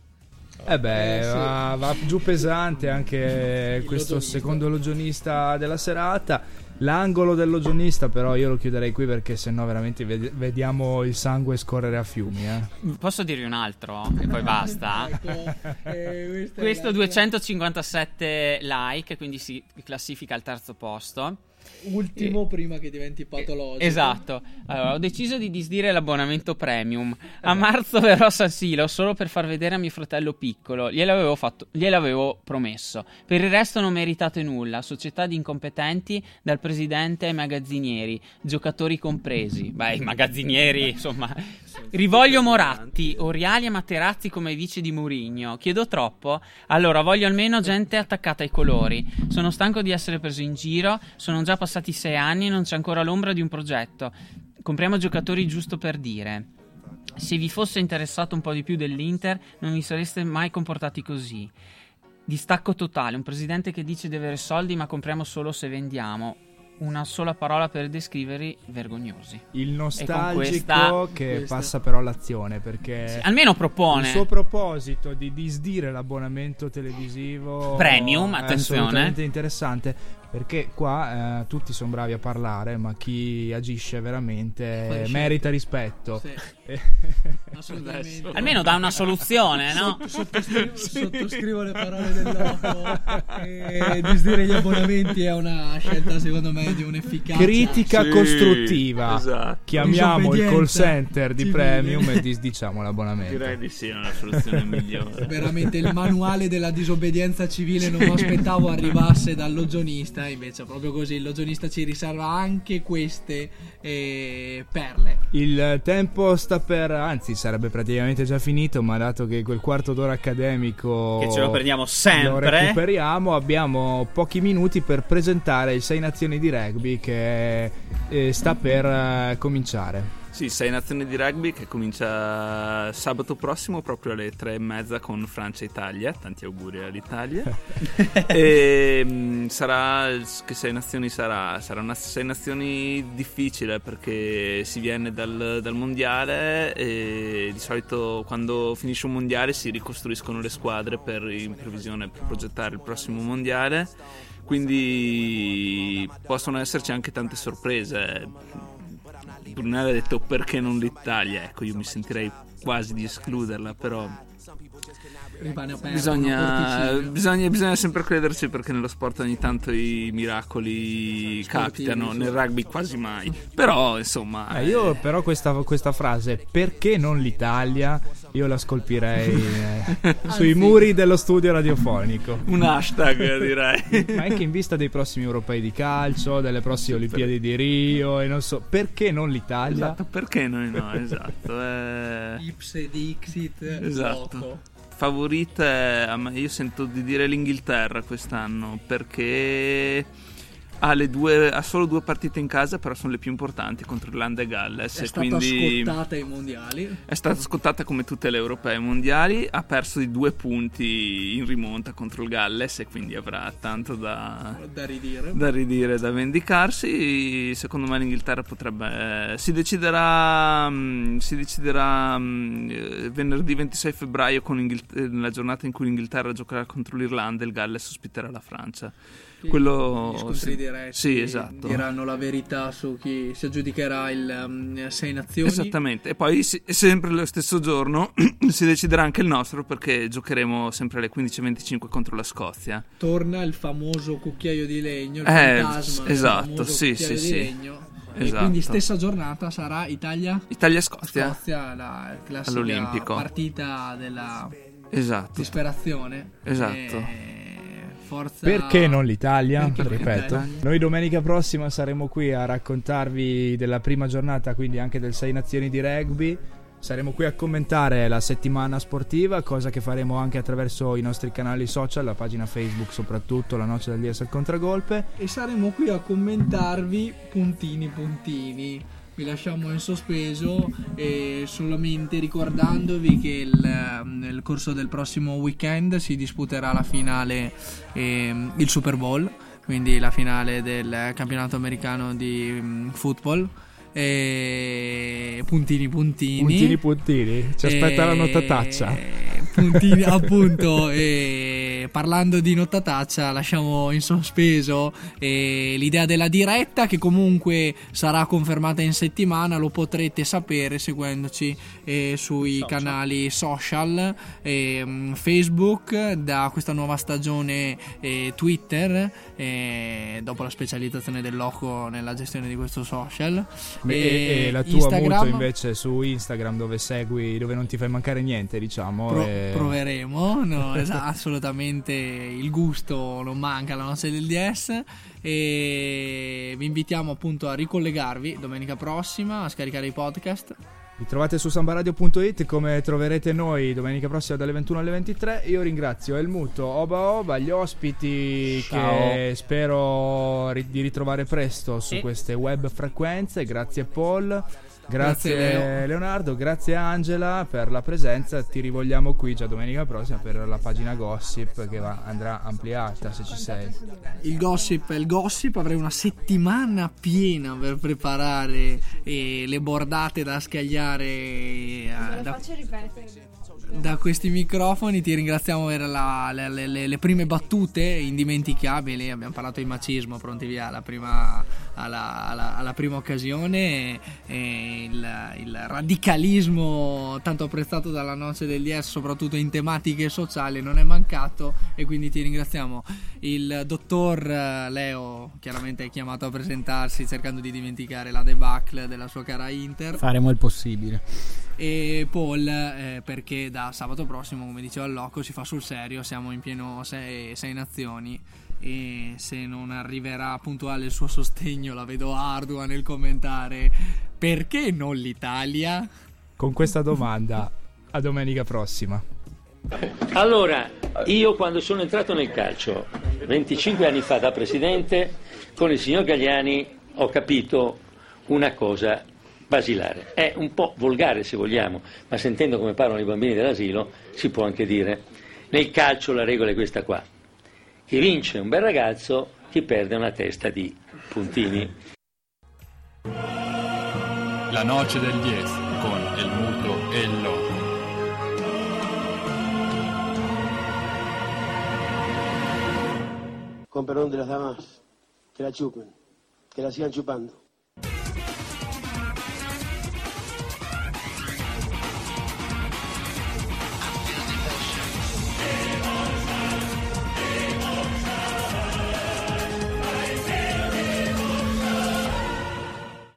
Eh 0.69 0.79
beh, 0.79 1.19
Eh, 1.19 1.23
sì. 1.23 1.29
va, 1.29 1.75
va 1.77 1.95
giù 2.05 2.19
pesante 2.21 2.89
anche 2.89 3.83
questo 3.85 4.13
logionista. 4.13 4.37
secondo 4.37 4.69
logionista 4.69 5.57
della 5.57 5.77
serata. 5.77 6.65
L'angolo 6.81 7.33
del 7.33 7.49
logionista, 7.49 8.07
però, 8.07 8.35
io 8.35 8.49
lo 8.49 8.57
chiuderei 8.57 8.91
qui 8.91 9.05
perché 9.07 9.35
sennò 9.35 9.65
veramente 9.65 10.05
ved- 10.05 10.31
vediamo 10.33 11.01
il 11.03 11.15
sangue 11.15 11.57
scorrere 11.57 11.97
a 11.97 12.03
fiumi. 12.03 12.47
Eh. 12.47 12.61
Posso 12.99 13.23
dirvi 13.23 13.45
un 13.45 13.53
altro? 13.53 14.03
E 14.21 14.27
poi 14.27 14.41
basta. 14.43 15.09
Eh, 15.83 16.51
Questo 16.53 16.91
257 16.91 18.59
like, 18.61 19.17
quindi 19.17 19.37
si 19.39 19.63
classifica 19.83 20.35
al 20.35 20.43
terzo 20.43 20.73
posto. 20.75 21.37
Ultimo 21.83 22.47
prima 22.47 22.77
che 22.79 22.89
diventi 22.89 23.25
patologico. 23.25 23.83
Esatto. 23.83 24.41
Allora, 24.67 24.93
ho 24.93 24.97
deciso 24.97 25.37
di 25.37 25.49
disdire 25.49 25.91
l'abbonamento 25.91 26.55
premium. 26.55 27.15
A 27.41 27.53
marzo 27.53 27.99
verrò 27.99 28.25
a 28.25 28.29
San 28.29 28.49
Silo 28.49 28.87
solo 28.87 29.13
per 29.13 29.29
far 29.29 29.45
vedere 29.45 29.75
a 29.75 29.77
mio 29.77 29.89
fratello 29.89 30.33
piccolo. 30.33 30.91
Gliel'avevo, 30.91 31.35
fatto, 31.35 31.67
gliel'avevo 31.71 32.41
promesso. 32.43 33.05
Per 33.25 33.41
il 33.41 33.49
resto 33.49 33.79
non 33.79 33.93
meritate 33.93 34.43
nulla. 34.43 34.81
Società 34.81 35.27
di 35.27 35.35
incompetenti, 35.35 36.23
dal 36.41 36.59
presidente 36.59 37.27
ai 37.27 37.33
magazzinieri, 37.33 38.19
giocatori 38.41 38.97
compresi. 38.97 39.71
Beh, 39.71 39.95
i 39.95 39.99
magazzinieri, 39.99 40.89
insomma. 40.89 41.33
Rivoglio 41.91 42.41
Moratti, 42.41 43.15
Oriali 43.19 43.65
e 43.65 43.69
Materazzi 43.69 44.29
come 44.29 44.55
vice 44.55 44.81
di 44.81 44.91
Murigno. 44.91 45.57
Chiedo 45.57 45.87
troppo? 45.87 46.41
Allora, 46.67 47.01
voglio 47.01 47.27
almeno 47.27 47.61
gente 47.61 47.97
attaccata 47.97 48.43
ai 48.43 48.49
colori. 48.49 49.05
Sono 49.29 49.51
stanco 49.51 49.81
di 49.81 49.91
essere 49.91 50.19
preso 50.19 50.41
in 50.41 50.53
giro. 50.53 50.99
Sono 51.15 51.43
già 51.43 51.55
passati 51.67 51.91
sei 51.91 52.15
anni 52.15 52.47
e 52.47 52.49
non 52.49 52.63
c'è 52.63 52.77
ancora 52.77 53.03
l'ombra 53.03 53.33
di 53.33 53.41
un 53.41 53.49
progetto. 53.49 54.11
Compriamo 54.63 54.97
giocatori 54.97 55.45
giusto 55.47 55.77
per 55.77 55.97
dire. 55.97 56.45
Se 57.15 57.35
vi 57.37 57.49
fosse 57.49 57.79
interessato 57.79 58.35
un 58.35 58.41
po' 58.41 58.53
di 58.53 58.63
più 58.63 58.77
dell'Inter, 58.77 59.37
non 59.59 59.73
vi 59.73 59.81
sareste 59.81 60.23
mai 60.23 60.49
comportati 60.49 61.01
così. 61.01 61.49
Distacco 62.23 62.73
totale, 62.73 63.17
un 63.17 63.23
presidente 63.23 63.71
che 63.71 63.83
dice 63.83 64.07
di 64.07 64.15
avere 64.15 64.37
soldi 64.37 64.75
ma 64.77 64.87
compriamo 64.87 65.23
solo 65.25 65.51
se 65.51 65.67
vendiamo. 65.67 66.37
Una 66.79 67.03
sola 67.05 67.33
parola 67.33 67.69
per 67.69 67.89
descriverli, 67.89 68.55
vergognosi. 68.67 69.39
Il 69.53 69.71
nostalgico 69.71 70.35
questa- 70.35 71.07
che 71.11 71.35
questa- 71.37 71.55
passa 71.55 71.79
però 71.79 71.97
all'azione 71.97 72.59
perché 72.59 73.07
Sì, 73.07 73.19
almeno 73.23 73.55
propone. 73.55 74.01
il 74.01 74.07
suo 74.13 74.25
proposito 74.25 75.15
di 75.15 75.33
disdire 75.33 75.91
l'abbonamento 75.91 76.69
televisivo 76.69 77.75
Premium, 77.77 78.35
è 78.35 78.41
attenzione. 78.41 78.81
assolutamente 78.81 79.23
interessante 79.23 79.95
perché 80.29 80.69
qua 80.73 81.41
eh, 81.41 81.47
tutti 81.47 81.73
sono 81.73 81.89
bravi 81.91 82.13
a 82.13 82.17
parlare 82.17 82.77
ma 82.77 82.93
chi 82.95 83.51
agisce 83.53 84.01
veramente 84.01 85.05
merita 85.09 85.49
rispetto 85.49 86.19
Sì. 86.19 86.31
Assolutamente. 87.55 88.29
Almeno 88.33 88.61
dà 88.61 88.75
una 88.75 88.91
soluzione, 88.91 89.73
no? 89.73 89.97
Sottoscrivo, 90.05 90.75
sottoscrivo 90.75 91.61
le 91.63 91.71
parole 91.71 92.11
del 92.11 92.23
loco. 92.23 93.41
E 93.41 94.01
disdire 94.03 94.45
gli 94.45 94.51
abbonamenti 94.51 95.23
è 95.23 95.33
una 95.33 95.77
scelta, 95.79 96.19
secondo 96.19 96.51
me, 96.51 96.73
di 96.73 96.83
un'efficacia. 96.83 97.41
critica 97.41 98.03
Sì, 98.03 98.09
costruttiva 98.09 99.15
esatto. 99.15 99.59
chiamiamo 99.63 100.33
il 100.33 100.49
call 100.49 100.65
center 100.65 101.33
di 101.33 101.45
premium 101.45 102.09
e 102.09 102.19
disdiciamo 102.19 102.81
l'abbonamento 102.81 103.31
Direi 103.31 103.57
di 103.57 103.69
sì, 103.69 103.87
è 103.87 103.93
una 103.93 104.11
soluzione 104.11 104.63
migliore. 104.65 105.25
Veramente 105.25 105.77
il 105.77 105.91
manuale 105.93 106.47
della 106.47 106.71
disobbedienza 106.71 107.47
civile 107.47 107.89
non 107.89 108.01
mi 108.01 108.11
aspettavo 108.11 108.69
arrivasse 108.69 109.35
dal 109.35 109.53
logionista, 110.17 110.27
invece 110.27 110.63
proprio 110.65 110.91
così 110.91 111.15
il 111.15 111.23
logionista 111.23 111.69
ci 111.69 111.83
riserva 111.83 112.25
anche 112.25 112.81
queste 112.81 113.49
eh, 113.81 114.65
perle. 114.71 115.19
Il 115.31 115.81
tempo 115.83 116.35
sta 116.35 116.59
per, 116.59 116.91
anzi 116.91 117.35
sarebbe 117.35 117.69
praticamente 117.69 118.23
già 118.23 118.39
finito, 118.39 118.81
ma 118.81 118.97
dato 118.97 119.27
che 119.27 119.43
quel 119.43 119.59
quarto 119.59 119.93
d'ora 119.93 120.13
accademico 120.13 121.19
Che 121.19 121.31
ce 121.31 121.39
lo 121.39 121.51
prendiamo 121.51 121.81
lo 121.81 121.87
sempre. 121.87 122.49
recuperiamo, 122.49 123.35
abbiamo 123.35 124.07
pochi 124.11 124.41
minuti 124.41 124.81
per 124.81 125.03
presentare 125.03 125.73
il 125.73 125.81
6 125.81 125.99
nazioni 125.99 126.39
di 126.39 126.49
rugby 126.49 126.99
che 126.99 127.71
eh, 128.09 128.33
sta 128.33 128.55
per 128.55 128.85
eh, 128.85 129.35
cominciare. 129.37 130.25
Sì, 130.29 130.49
sei 130.49 130.69
nazioni 130.69 131.07
di 131.07 131.15
rugby 131.15 131.51
che 131.51 131.67
comincia 131.67 132.93
sabato 132.93 133.33
prossimo 133.33 133.81
proprio 133.81 134.13
alle 134.13 134.29
tre 134.31 134.53
e 134.53 134.59
mezza 134.59 134.99
con 134.99 135.25
Francia 135.25 135.63
e 135.63 135.67
Italia. 135.67 136.13
Tanti 136.13 136.45
auguri 136.45 136.83
all'Italia. 136.83 137.43
e 138.27 139.03
mh, 139.03 139.47
sarà 139.47 140.09
che 140.45 140.53
sei 140.53 140.73
nazioni 140.73 141.09
sarà? 141.09 141.59
Sarà 141.59 141.81
una 141.81 141.95
sei 141.95 142.23
nazioni 142.23 143.13
difficile 143.15 143.79
perché 143.79 144.63
si 144.63 144.79
viene 144.79 145.11
dal, 145.11 145.59
dal 145.61 145.73
mondiale 145.73 146.73
e 146.75 147.49
di 147.51 147.59
solito 147.59 148.23
quando 148.27 148.75
finisce 148.75 149.07
un 149.07 149.13
mondiale 149.13 149.53
si 149.53 149.71
ricostruiscono 149.71 150.39
le 150.39 150.49
squadre 150.49 150.99
per 150.99 151.27
in 151.31 151.55
previsione 151.55 152.09
per 152.09 152.23
progettare 152.25 152.75
il 152.75 152.81
prossimo 152.81 153.21
mondiale. 153.21 153.89
Quindi 154.43 156.09
possono 156.25 156.59
esserci 156.59 156.91
anche 156.91 157.11
tante 157.11 157.35
sorprese. 157.35 158.76
Brunella 159.61 159.89
ha 159.89 159.93
detto 159.93 160.19
perché 160.19 160.59
non 160.59 160.77
l'Italia, 160.77 161.43
ecco 161.43 161.63
io 161.63 161.75
mi 161.75 161.83
sentirei 161.83 162.31
quasi 162.61 162.93
di 162.93 163.03
escluderla, 163.03 163.73
però 163.73 164.07
Rimane 165.39 165.73
aperto. 165.73 165.93
bisogna, 165.93 166.93
bisogna, 166.93 167.49
bisogna 167.49 167.75
sempre 167.75 168.03
crederci 168.03 168.49
perché 168.49 168.71
nello 168.71 168.87
sport 168.87 169.19
ogni 169.19 169.37
tanto 169.37 169.71
i 169.71 170.09
miracoli 170.11 171.43
capitano, 171.45 172.11
sì. 172.11 172.17
nel 172.17 172.31
rugby 172.31 172.63
quasi 172.63 172.97
mai. 172.97 173.31
Però 173.53 173.97
insomma... 173.97 174.57
Eh, 174.57 174.65
io 174.65 174.95
però 174.95 175.21
questa, 175.21 175.53
questa 175.53 175.91
frase, 175.91 176.43
perché 176.49 176.97
non 176.97 177.19
l'Italia, 177.19 178.01
io 178.31 178.47
la 178.47 178.57
scolpirei 178.57 179.43
eh, 180.01 180.15
sui 180.29 180.53
muri 180.53 180.93
dello 180.93 181.17
studio 181.17 181.51
radiofonico. 181.51 182.39
Un 182.45 182.61
hashtag 182.63 183.39
direi. 183.39 184.05
Ma 184.15 184.23
anche 184.23 184.43
in 184.43 184.51
vista 184.51 184.75
dei 184.75 184.89
prossimi 184.89 185.25
europei 185.25 185.61
di 185.61 185.71
calcio, 185.71 186.41
delle 186.41 186.61
prossime 186.61 186.97
Olimpiadi 186.97 187.39
di 187.39 187.55
Rio 187.55 188.19
e 188.19 188.27
non 188.27 188.41
so, 188.41 188.61
perché 188.67 189.11
non 189.11 189.29
l'Italia? 189.29 189.85
Esatto, 189.85 190.03
perché 190.05 190.47
noi 190.47 190.69
no? 190.69 190.93
Esatto. 190.93 191.61
eh. 191.61 192.37
Ipse 192.41 192.89
Dixit. 192.89 193.61
Esatto. 193.61 194.37
loco. 194.37 194.59
Me- 194.99 196.31
io 196.33 196.49
sento 196.49 196.85
di 196.85 197.03
dire 197.03 197.27
l'Inghilterra 197.27 198.01
quest'anno 198.01 198.79
perché 198.85 200.03
ha, 200.79 200.93
le 200.93 201.09
due, 201.09 201.49
ha 201.51 201.61
solo 201.61 201.85
due 201.85 202.01
partite 202.01 202.39
in 202.39 202.47
casa, 202.47 202.77
però 202.79 202.93
sono 202.93 203.11
le 203.11 203.17
più 203.17 203.31
importanti 203.31 203.83
contro 203.83 204.09
Irlanda 204.09 204.41
e 204.41 204.47
Galles. 204.47 204.99
È 204.99 205.05
stata 205.05 205.39
scottata 205.39 206.15
ai 206.15 206.23
mondiali. 206.23 206.97
è 207.05 207.13
stata 207.15 207.39
scottata 207.41 207.83
come 207.83 208.03
tutte 208.03 208.29
le 208.29 208.37
europee 208.37 208.77
mondiali. 208.79 209.47
Ha 209.49 209.63
perso 209.63 209.99
di 209.99 210.11
due 210.11 210.31
punti 210.31 211.35
in 211.35 211.45
rimonta 211.45 211.93
contro 211.93 212.23
il 212.23 212.29
Galles 212.29 212.79
e 212.79 212.85
quindi 212.85 213.15
avrà 213.15 213.51
tanto 213.59 213.95
da, 213.95 214.57
Da 214.73 214.85
ridire. 214.85 215.31
da 215.33 215.49
ridire, 215.49 215.97
da 215.97 216.11
vendicarsi. 216.11 217.53
Secondo 217.55 217.87
me 217.87 217.97
l'Inghilterra 217.99 218.43
potrebbe. 218.43 219.33
eh, 219.33 219.37
si 219.37 219.51
deciderà. 219.51 220.69
mm, 220.69 221.17
si 221.17 221.35
deciderà 221.35 222.17
mm, 222.17 222.69
eh, 222.69 223.09
venerdì 223.11 223.55
26 223.55 223.91
febbraio, 223.91 224.41
con 224.41 224.59
Inghil- 224.59 224.83
eh, 225.25 225.31
giornata 225.31 225.65
in 225.65 225.71
cui 225.71 225.85
l'Inghilterra 225.85 226.31
giocherà 226.31 226.65
contro 226.65 226.97
l'Irlanda 226.97 227.43
e 227.43 227.47
il 227.47 227.53
Galles 227.53 227.87
ospiterà 227.87 228.29
la 228.29 228.39
Francia. 228.39 228.91
Quello. 229.47 230.13
Gli 230.15 230.19
scontri 230.19 230.39
sì. 230.39 230.55
Diretti 230.71 230.97
Sì, 230.97 231.19
esatto. 231.21 231.67
diranno 231.67 232.03
la 232.03 232.15
verità 232.15 232.71
su 232.71 232.97
chi 232.99 233.31
si 233.33 233.45
aggiudicherà 233.45 234.09
il 234.11 234.43
um, 234.47 234.87
Sei 234.89 235.13
Nazioni. 235.13 235.49
Esattamente, 235.49 236.09
e 236.09 236.15
poi 236.15 236.43
si- 236.43 236.61
sempre 236.65 237.09
lo 237.09 237.25
stesso 237.25 237.59
giorno 237.59 238.13
si 238.49 238.65
deciderà 238.65 239.03
anche 239.03 239.21
il 239.21 239.27
nostro 239.27 239.63
perché 239.63 240.07
giocheremo 240.07 240.71
sempre 240.71 240.99
alle 240.99 241.09
15.25 241.13 241.87
contro 241.89 242.15
la 242.15 242.23
Scozia. 242.23 242.83
Torna 242.97 243.41
il 243.43 243.53
famoso 243.53 244.17
cucchiaio 244.17 244.65
di 244.65 244.81
legno, 244.81 245.21
il 245.21 245.27
Eh, 245.27 245.61
fantasma 245.61 246.07
esatto, 246.07 246.43
famoso 246.47 246.63
sì, 246.63 246.95
sì, 246.95 247.17
sì. 247.17 247.33
legno. 247.33 247.85
Esatto. 248.19 248.39
quindi 248.39 248.61
stessa 248.61 248.95
giornata 248.97 249.51
sarà 249.51 249.85
Italia 249.85 250.41
Italia-Scozia. 250.47 251.27
Scozia, 251.35 251.75
la 251.75 252.17
classica 252.25 252.49
All'Olimpico. 252.59 253.13
partita 253.13 253.95
della 253.95 254.49
Esatto. 254.89 255.33
disperazione. 255.35 256.31
Esatto. 256.43 256.73
E 256.97 257.46
forza 258.07 258.45
Perché 258.45 258.87
non 258.87 259.05
l'Italia? 259.05 259.69
Perché 259.69 259.97
Ripeto. 259.97 260.35
l'Italia? 260.35 260.59
Noi 260.63 260.79
domenica 260.79 261.21
prossima 261.21 261.69
saremo 261.69 262.07
qui 262.07 262.33
a 262.33 262.45
raccontarvi 262.45 263.55
della 263.57 263.79
prima 263.79 264.07
giornata, 264.07 264.55
quindi 264.55 264.79
anche 264.79 264.99
del 264.99 265.13
6 265.13 265.33
nazioni 265.33 265.69
di 265.69 265.81
rugby. 265.81 266.37
Saremo 266.79 267.11
qui 267.11 267.25
a 267.25 267.33
commentare 267.33 268.07
la 268.07 268.19
settimana 268.19 268.77
sportiva, 268.77 269.41
cosa 269.41 269.71
che 269.71 269.81
faremo 269.81 270.15
anche 270.17 270.37
attraverso 270.37 270.95
i 270.95 271.01
nostri 271.01 271.31
canali 271.31 271.65
social, 271.65 272.05
la 272.05 272.13
pagina 272.13 272.45
Facebook 272.45 272.93
soprattutto, 272.93 273.57
la 273.57 273.65
noce 273.65 273.91
del 273.91 273.99
DS 273.99 274.21
al 274.21 274.29
contragolpe. 274.29 275.05
e 275.17 275.27
saremo 275.27 275.71
qui 275.71 275.89
a 275.89 275.97
commentarvi 275.99 277.13
puntini 277.31 277.87
puntini. 277.87 278.85
Vi 279.17 279.25
lasciamo 279.25 279.71
in 279.71 279.79
sospeso 279.79 280.69
e 280.93 281.45
solamente 281.47 282.19
ricordandovi 282.19 283.17
che 283.17 283.29
il, 283.29 283.65
ehm, 283.65 284.19
nel 284.19 284.43
corso 284.43 284.73
del 284.73 284.89
prossimo 284.89 285.33
weekend 285.37 285.95
si 285.95 286.15
disputerà 286.15 286.71
la 286.71 286.83
finale, 286.83 287.51
ehm, 287.93 288.53
il 288.57 288.69
Super 288.69 288.95
Bowl, 288.95 289.27
quindi 289.65 289.97
la 289.97 290.11
finale 290.11 290.61
del 290.61 291.13
campionato 291.15 291.55
americano 291.55 292.13
di 292.13 292.59
mm, 292.61 292.89
football. 292.89 293.49
E 293.91 295.41
puntini 295.47 295.89
puntini. 295.89 296.41
Puntini 296.41 296.77
puntini, 296.77 297.53
ci 297.57 297.65
aspetta 297.65 298.05
la 298.05 298.11
E- 298.11 298.17
notataccia. 298.17 298.95
Puntini 299.51 300.03
appunto 300.03 300.89
e 300.93 301.56
parlando 301.97 302.41
di 302.41 302.53
nottataccia, 302.53 303.31
lasciamo 303.31 303.89
in 303.89 304.01
sospeso 304.01 304.93
eh, 305.17 305.77
l'idea 305.79 306.05
della 306.05 306.27
diretta 306.27 306.85
che 306.85 306.99
comunque 306.99 307.73
sarà 307.89 308.27
confermata 308.27 308.83
in 308.83 308.93
settimana, 308.93 309.57
lo 309.57 309.69
potrete 309.69 310.23
sapere 310.23 310.77
seguendoci 310.77 311.57
eh, 311.85 312.13
sui 312.15 312.59
social. 312.59 312.69
canali 312.69 313.29
social, 313.31 314.13
ehm, 314.43 315.15
Facebook, 315.15 316.11
da 316.11 316.51
questa 316.53 316.71
nuova 316.71 316.97
stagione 316.97 317.75
eh, 317.99 318.33
Twitter, 318.35 319.11
eh, 319.35 320.19
dopo 320.21 320.43
la 320.43 320.51
specializzazione 320.51 321.23
del 321.23 321.35
loco 321.35 321.87
nella 321.87 322.13
gestione 322.13 322.47
di 322.47 322.55
questo 322.55 322.83
social. 322.83 323.43
E, 323.87 323.95
e, 323.95 324.45
e 324.45 324.51
la 324.51 324.61
tua 324.61 324.73
Instagram, 324.73 325.29
invece 325.29 325.73
su 325.73 326.03
Instagram 326.03 326.57
dove 326.57 326.77
segui, 326.77 327.39
dove 327.39 327.55
non 327.55 327.65
ti 327.65 327.75
fai 327.75 327.89
mancare 327.89 328.21
niente, 328.21 328.59
diciamo. 328.59 329.07
Pro, 329.07 329.25
e... 329.25 329.49
Proveremo, 329.51 330.43
no, 330.45 330.75
esatto, 330.77 331.09
assolutamente 331.09 331.85
il 331.93 332.49
gusto 332.49 333.21
non 333.21 333.37
manca 333.39 333.73
alla 333.73 333.83
noce 333.83 334.11
del 334.11 334.25
DS 334.25 334.83
e 335.21 336.55
vi 336.57 336.65
invitiamo 336.65 337.11
appunto 337.11 337.47
a 337.47 337.53
ricollegarvi 337.53 338.37
domenica 338.39 338.75
prossima 338.75 339.43
a 339.43 339.49
scaricare 339.49 339.87
i 339.87 339.91
podcast. 339.91 340.55
Vi 340.99 341.05
trovate 341.05 341.37
su 341.37 341.49
sambaradio.it 341.49 342.45
come 342.45 342.81
troverete 342.81 343.31
noi 343.31 343.75
domenica 343.75 344.07
prossima 344.07 344.35
dalle 344.35 344.51
21 344.51 344.79
alle 344.79 344.89
23. 344.89 345.43
Io 345.45 345.61
ringrazio 345.61 346.15
Elmuto, 346.15 346.65
Oba 346.65 347.11
Oba, 347.11 347.37
gli 347.37 347.51
ospiti 347.51 348.59
Ciao. 348.63 349.11
che 349.11 349.33
spero 349.35 350.51
di 350.53 350.81
ritrovare 350.81 351.25
presto 351.25 351.79
su 351.79 351.99
queste 351.99 352.33
web 352.33 352.67
frequenze. 352.67 353.45
Grazie 353.45 353.83
Paul. 353.83 354.43
Grazie, 354.89 355.35
grazie 355.35 355.87
Leonardo, 355.87 356.35
grazie 356.35 356.75
Angela 356.75 357.45
per 357.49 357.69
la 357.69 357.81
presenza. 357.81 358.41
Ti 358.41 358.61
rivogliamo 358.61 359.13
qui 359.15 359.35
già 359.35 359.45
domenica 359.45 359.85
prossima 359.85 360.17
per 360.17 360.35
la 360.35 360.57
pagina 360.57 360.95
Gossip 360.95 361.67
che 361.67 361.79
va, 361.79 362.03
andrà 362.05 362.41
ampliata 362.41 363.11
se 363.11 363.23
ci 363.23 363.35
sei. 363.35 363.73
Il 364.21 364.37
Gossip, 364.37 364.89
il 364.91 365.05
Gossip 365.05 365.57
avrei 365.57 365.75
una 365.75 365.89
settimana 365.89 366.89
piena 366.89 367.55
per 367.55 367.77
preparare 367.77 368.79
eh, 369.03 369.43
le 369.45 369.59
bordate 369.59 370.23
da 370.23 370.39
scagliare. 370.39 371.05
Eh, 371.05 371.93
da... 372.21 372.33
faccio 372.33 372.53
ripetere 372.53 373.36
da 373.69 373.97
questi 373.97 374.29
microfoni 374.29 375.01
ti 375.01 375.13
ringraziamo 375.13 375.65
per 375.65 375.81
la, 375.81 376.31
le, 376.31 376.49
le, 376.49 376.87
le, 376.87 376.97
prime 376.97 377.25
battute 377.25 377.81
indimenticabili. 377.81 379.11
Abbiamo 379.11 379.33
parlato 379.33 379.59
di 379.59 379.65
macismo, 379.65 380.17
pronti 380.17 380.45
via 380.45 380.67
alla 380.67 380.81
prima, 380.81 381.43
alla, 381.73 382.27
alla, 382.27 382.57
alla 382.57 382.73
prima 382.73 382.95
occasione. 382.95 383.99
E 384.25 384.89
il, 384.89 385.07
il, 385.43 385.65
radicalismo 385.67 387.19
tanto 387.21 387.45
apprezzato 387.45 387.91
dalla 387.91 388.15
noce 388.15 388.45
del 388.45 388.63
DS, 388.63 388.87
soprattutto 388.87 389.35
in 389.35 389.49
tematiche 389.49 390.09
sociali, 390.09 390.61
non 390.61 390.77
è 390.77 390.83
mancato. 390.83 391.53
E 391.75 391.85
quindi 391.85 392.09
ti 392.09 392.21
ringraziamo. 392.21 392.83
Il 393.19 393.63
dottor 393.65 394.25
Leo, 394.25 395.31
chiaramente 395.39 395.85
è 395.85 395.89
chiamato 395.89 396.25
a 396.25 396.29
presentarsi 396.29 397.05
cercando 397.05 397.41
di 397.41 397.51
dimenticare 397.51 398.11
la 398.11 398.23
debacle 398.23 398.87
della 398.87 399.07
sua 399.07 399.23
cara 399.23 399.49
Inter. 399.49 399.97
Faremo 399.97 400.29
il 400.29 400.37
possibile 400.37 401.45
e 401.57 402.07
Paul 402.09 402.47
eh, 402.47 403.01
perché 403.03 403.49
da 403.49 403.56
sabato 403.71 404.05
prossimo 404.05 404.45
come 404.45 404.61
diceva 404.61 404.85
il 404.85 404.93
Loco 404.93 405.21
si 405.23 405.33
fa 405.33 405.43
sul 405.43 405.61
serio 405.61 406.03
siamo 406.03 406.31
in 406.31 406.39
pieno 406.39 406.83
sei, 406.83 407.35
sei 407.35 407.53
nazioni 407.53 408.19
e 408.59 409.13
se 409.17 409.45
non 409.45 409.71
arriverà 409.71 410.37
puntuale 410.39 410.85
il 410.85 410.91
suo 410.91 411.07
sostegno 411.07 411.73
la 411.73 411.85
vedo 411.85 412.13
ardua 412.13 412.65
nel 412.65 412.83
commentare 412.83 413.71
perché 414.17 414.71
non 414.71 414.95
l'Italia? 414.95 415.87
Con 416.35 416.53
questa 416.53 416.81
domanda 416.81 417.51
a 417.91 417.99
domenica 417.99 418.43
prossima. 418.43 419.01
Allora 420.13 420.69
io 421.05 421.35
quando 421.35 421.59
sono 421.59 421.81
entrato 421.81 422.13
nel 422.13 422.31
calcio 422.31 422.85
25 423.25 423.85
anni 423.85 424.01
fa 424.01 424.17
da 424.17 424.31
presidente 424.31 425.15
con 425.55 425.71
il 425.71 425.79
signor 425.79 426.03
Gagliani 426.03 426.65
ho 426.95 427.09
capito 427.09 427.79
una 428.27 428.53
cosa 428.53 429.03
basilare. 429.47 430.13
È 430.13 430.33
un 430.35 430.53
po' 430.53 430.73
volgare 430.77 431.23
se 431.23 431.37
vogliamo, 431.37 431.81
ma 432.07 432.17
sentendo 432.17 432.59
come 432.59 432.73
parlano 432.73 432.99
i 432.99 433.05
bambini 433.05 433.33
dell'asilo 433.33 433.91
si 434.13 434.29
può 434.29 434.45
anche 434.45 434.65
dire. 434.65 435.03
Nel 435.49 435.71
calcio 435.71 436.13
la 436.13 436.23
regola 436.23 436.51
è 436.51 436.53
questa 436.53 436.83
qua. 436.83 437.01
Chi 437.85 437.99
vince 437.99 438.37
è 438.37 438.41
un 438.41 438.49
bel 438.49 438.61
ragazzo, 438.61 439.31
chi 439.49 439.61
perde 439.61 439.95
una 439.95 440.11
testa 440.11 440.49
di 440.49 440.75
puntini. 441.07 441.73
La 444.51 444.63
noce 444.63 444.99
del 444.99 445.17
10 445.19 445.43
con 445.81 446.13
il 446.17 446.27
muto 446.27 446.91
e 446.91 446.99
il 446.99 447.21
loco. 447.21 447.45
Con 453.69 453.85
perdón 453.85 454.09
de 454.09 454.17
las 454.17 454.27
damas, 454.27 454.81
que 455.33 455.43
la 455.43 455.51
chupen, 455.51 455.93
que 456.49 456.61
la 456.63 456.71
sigan 456.71 456.91
chupando. 456.91 457.46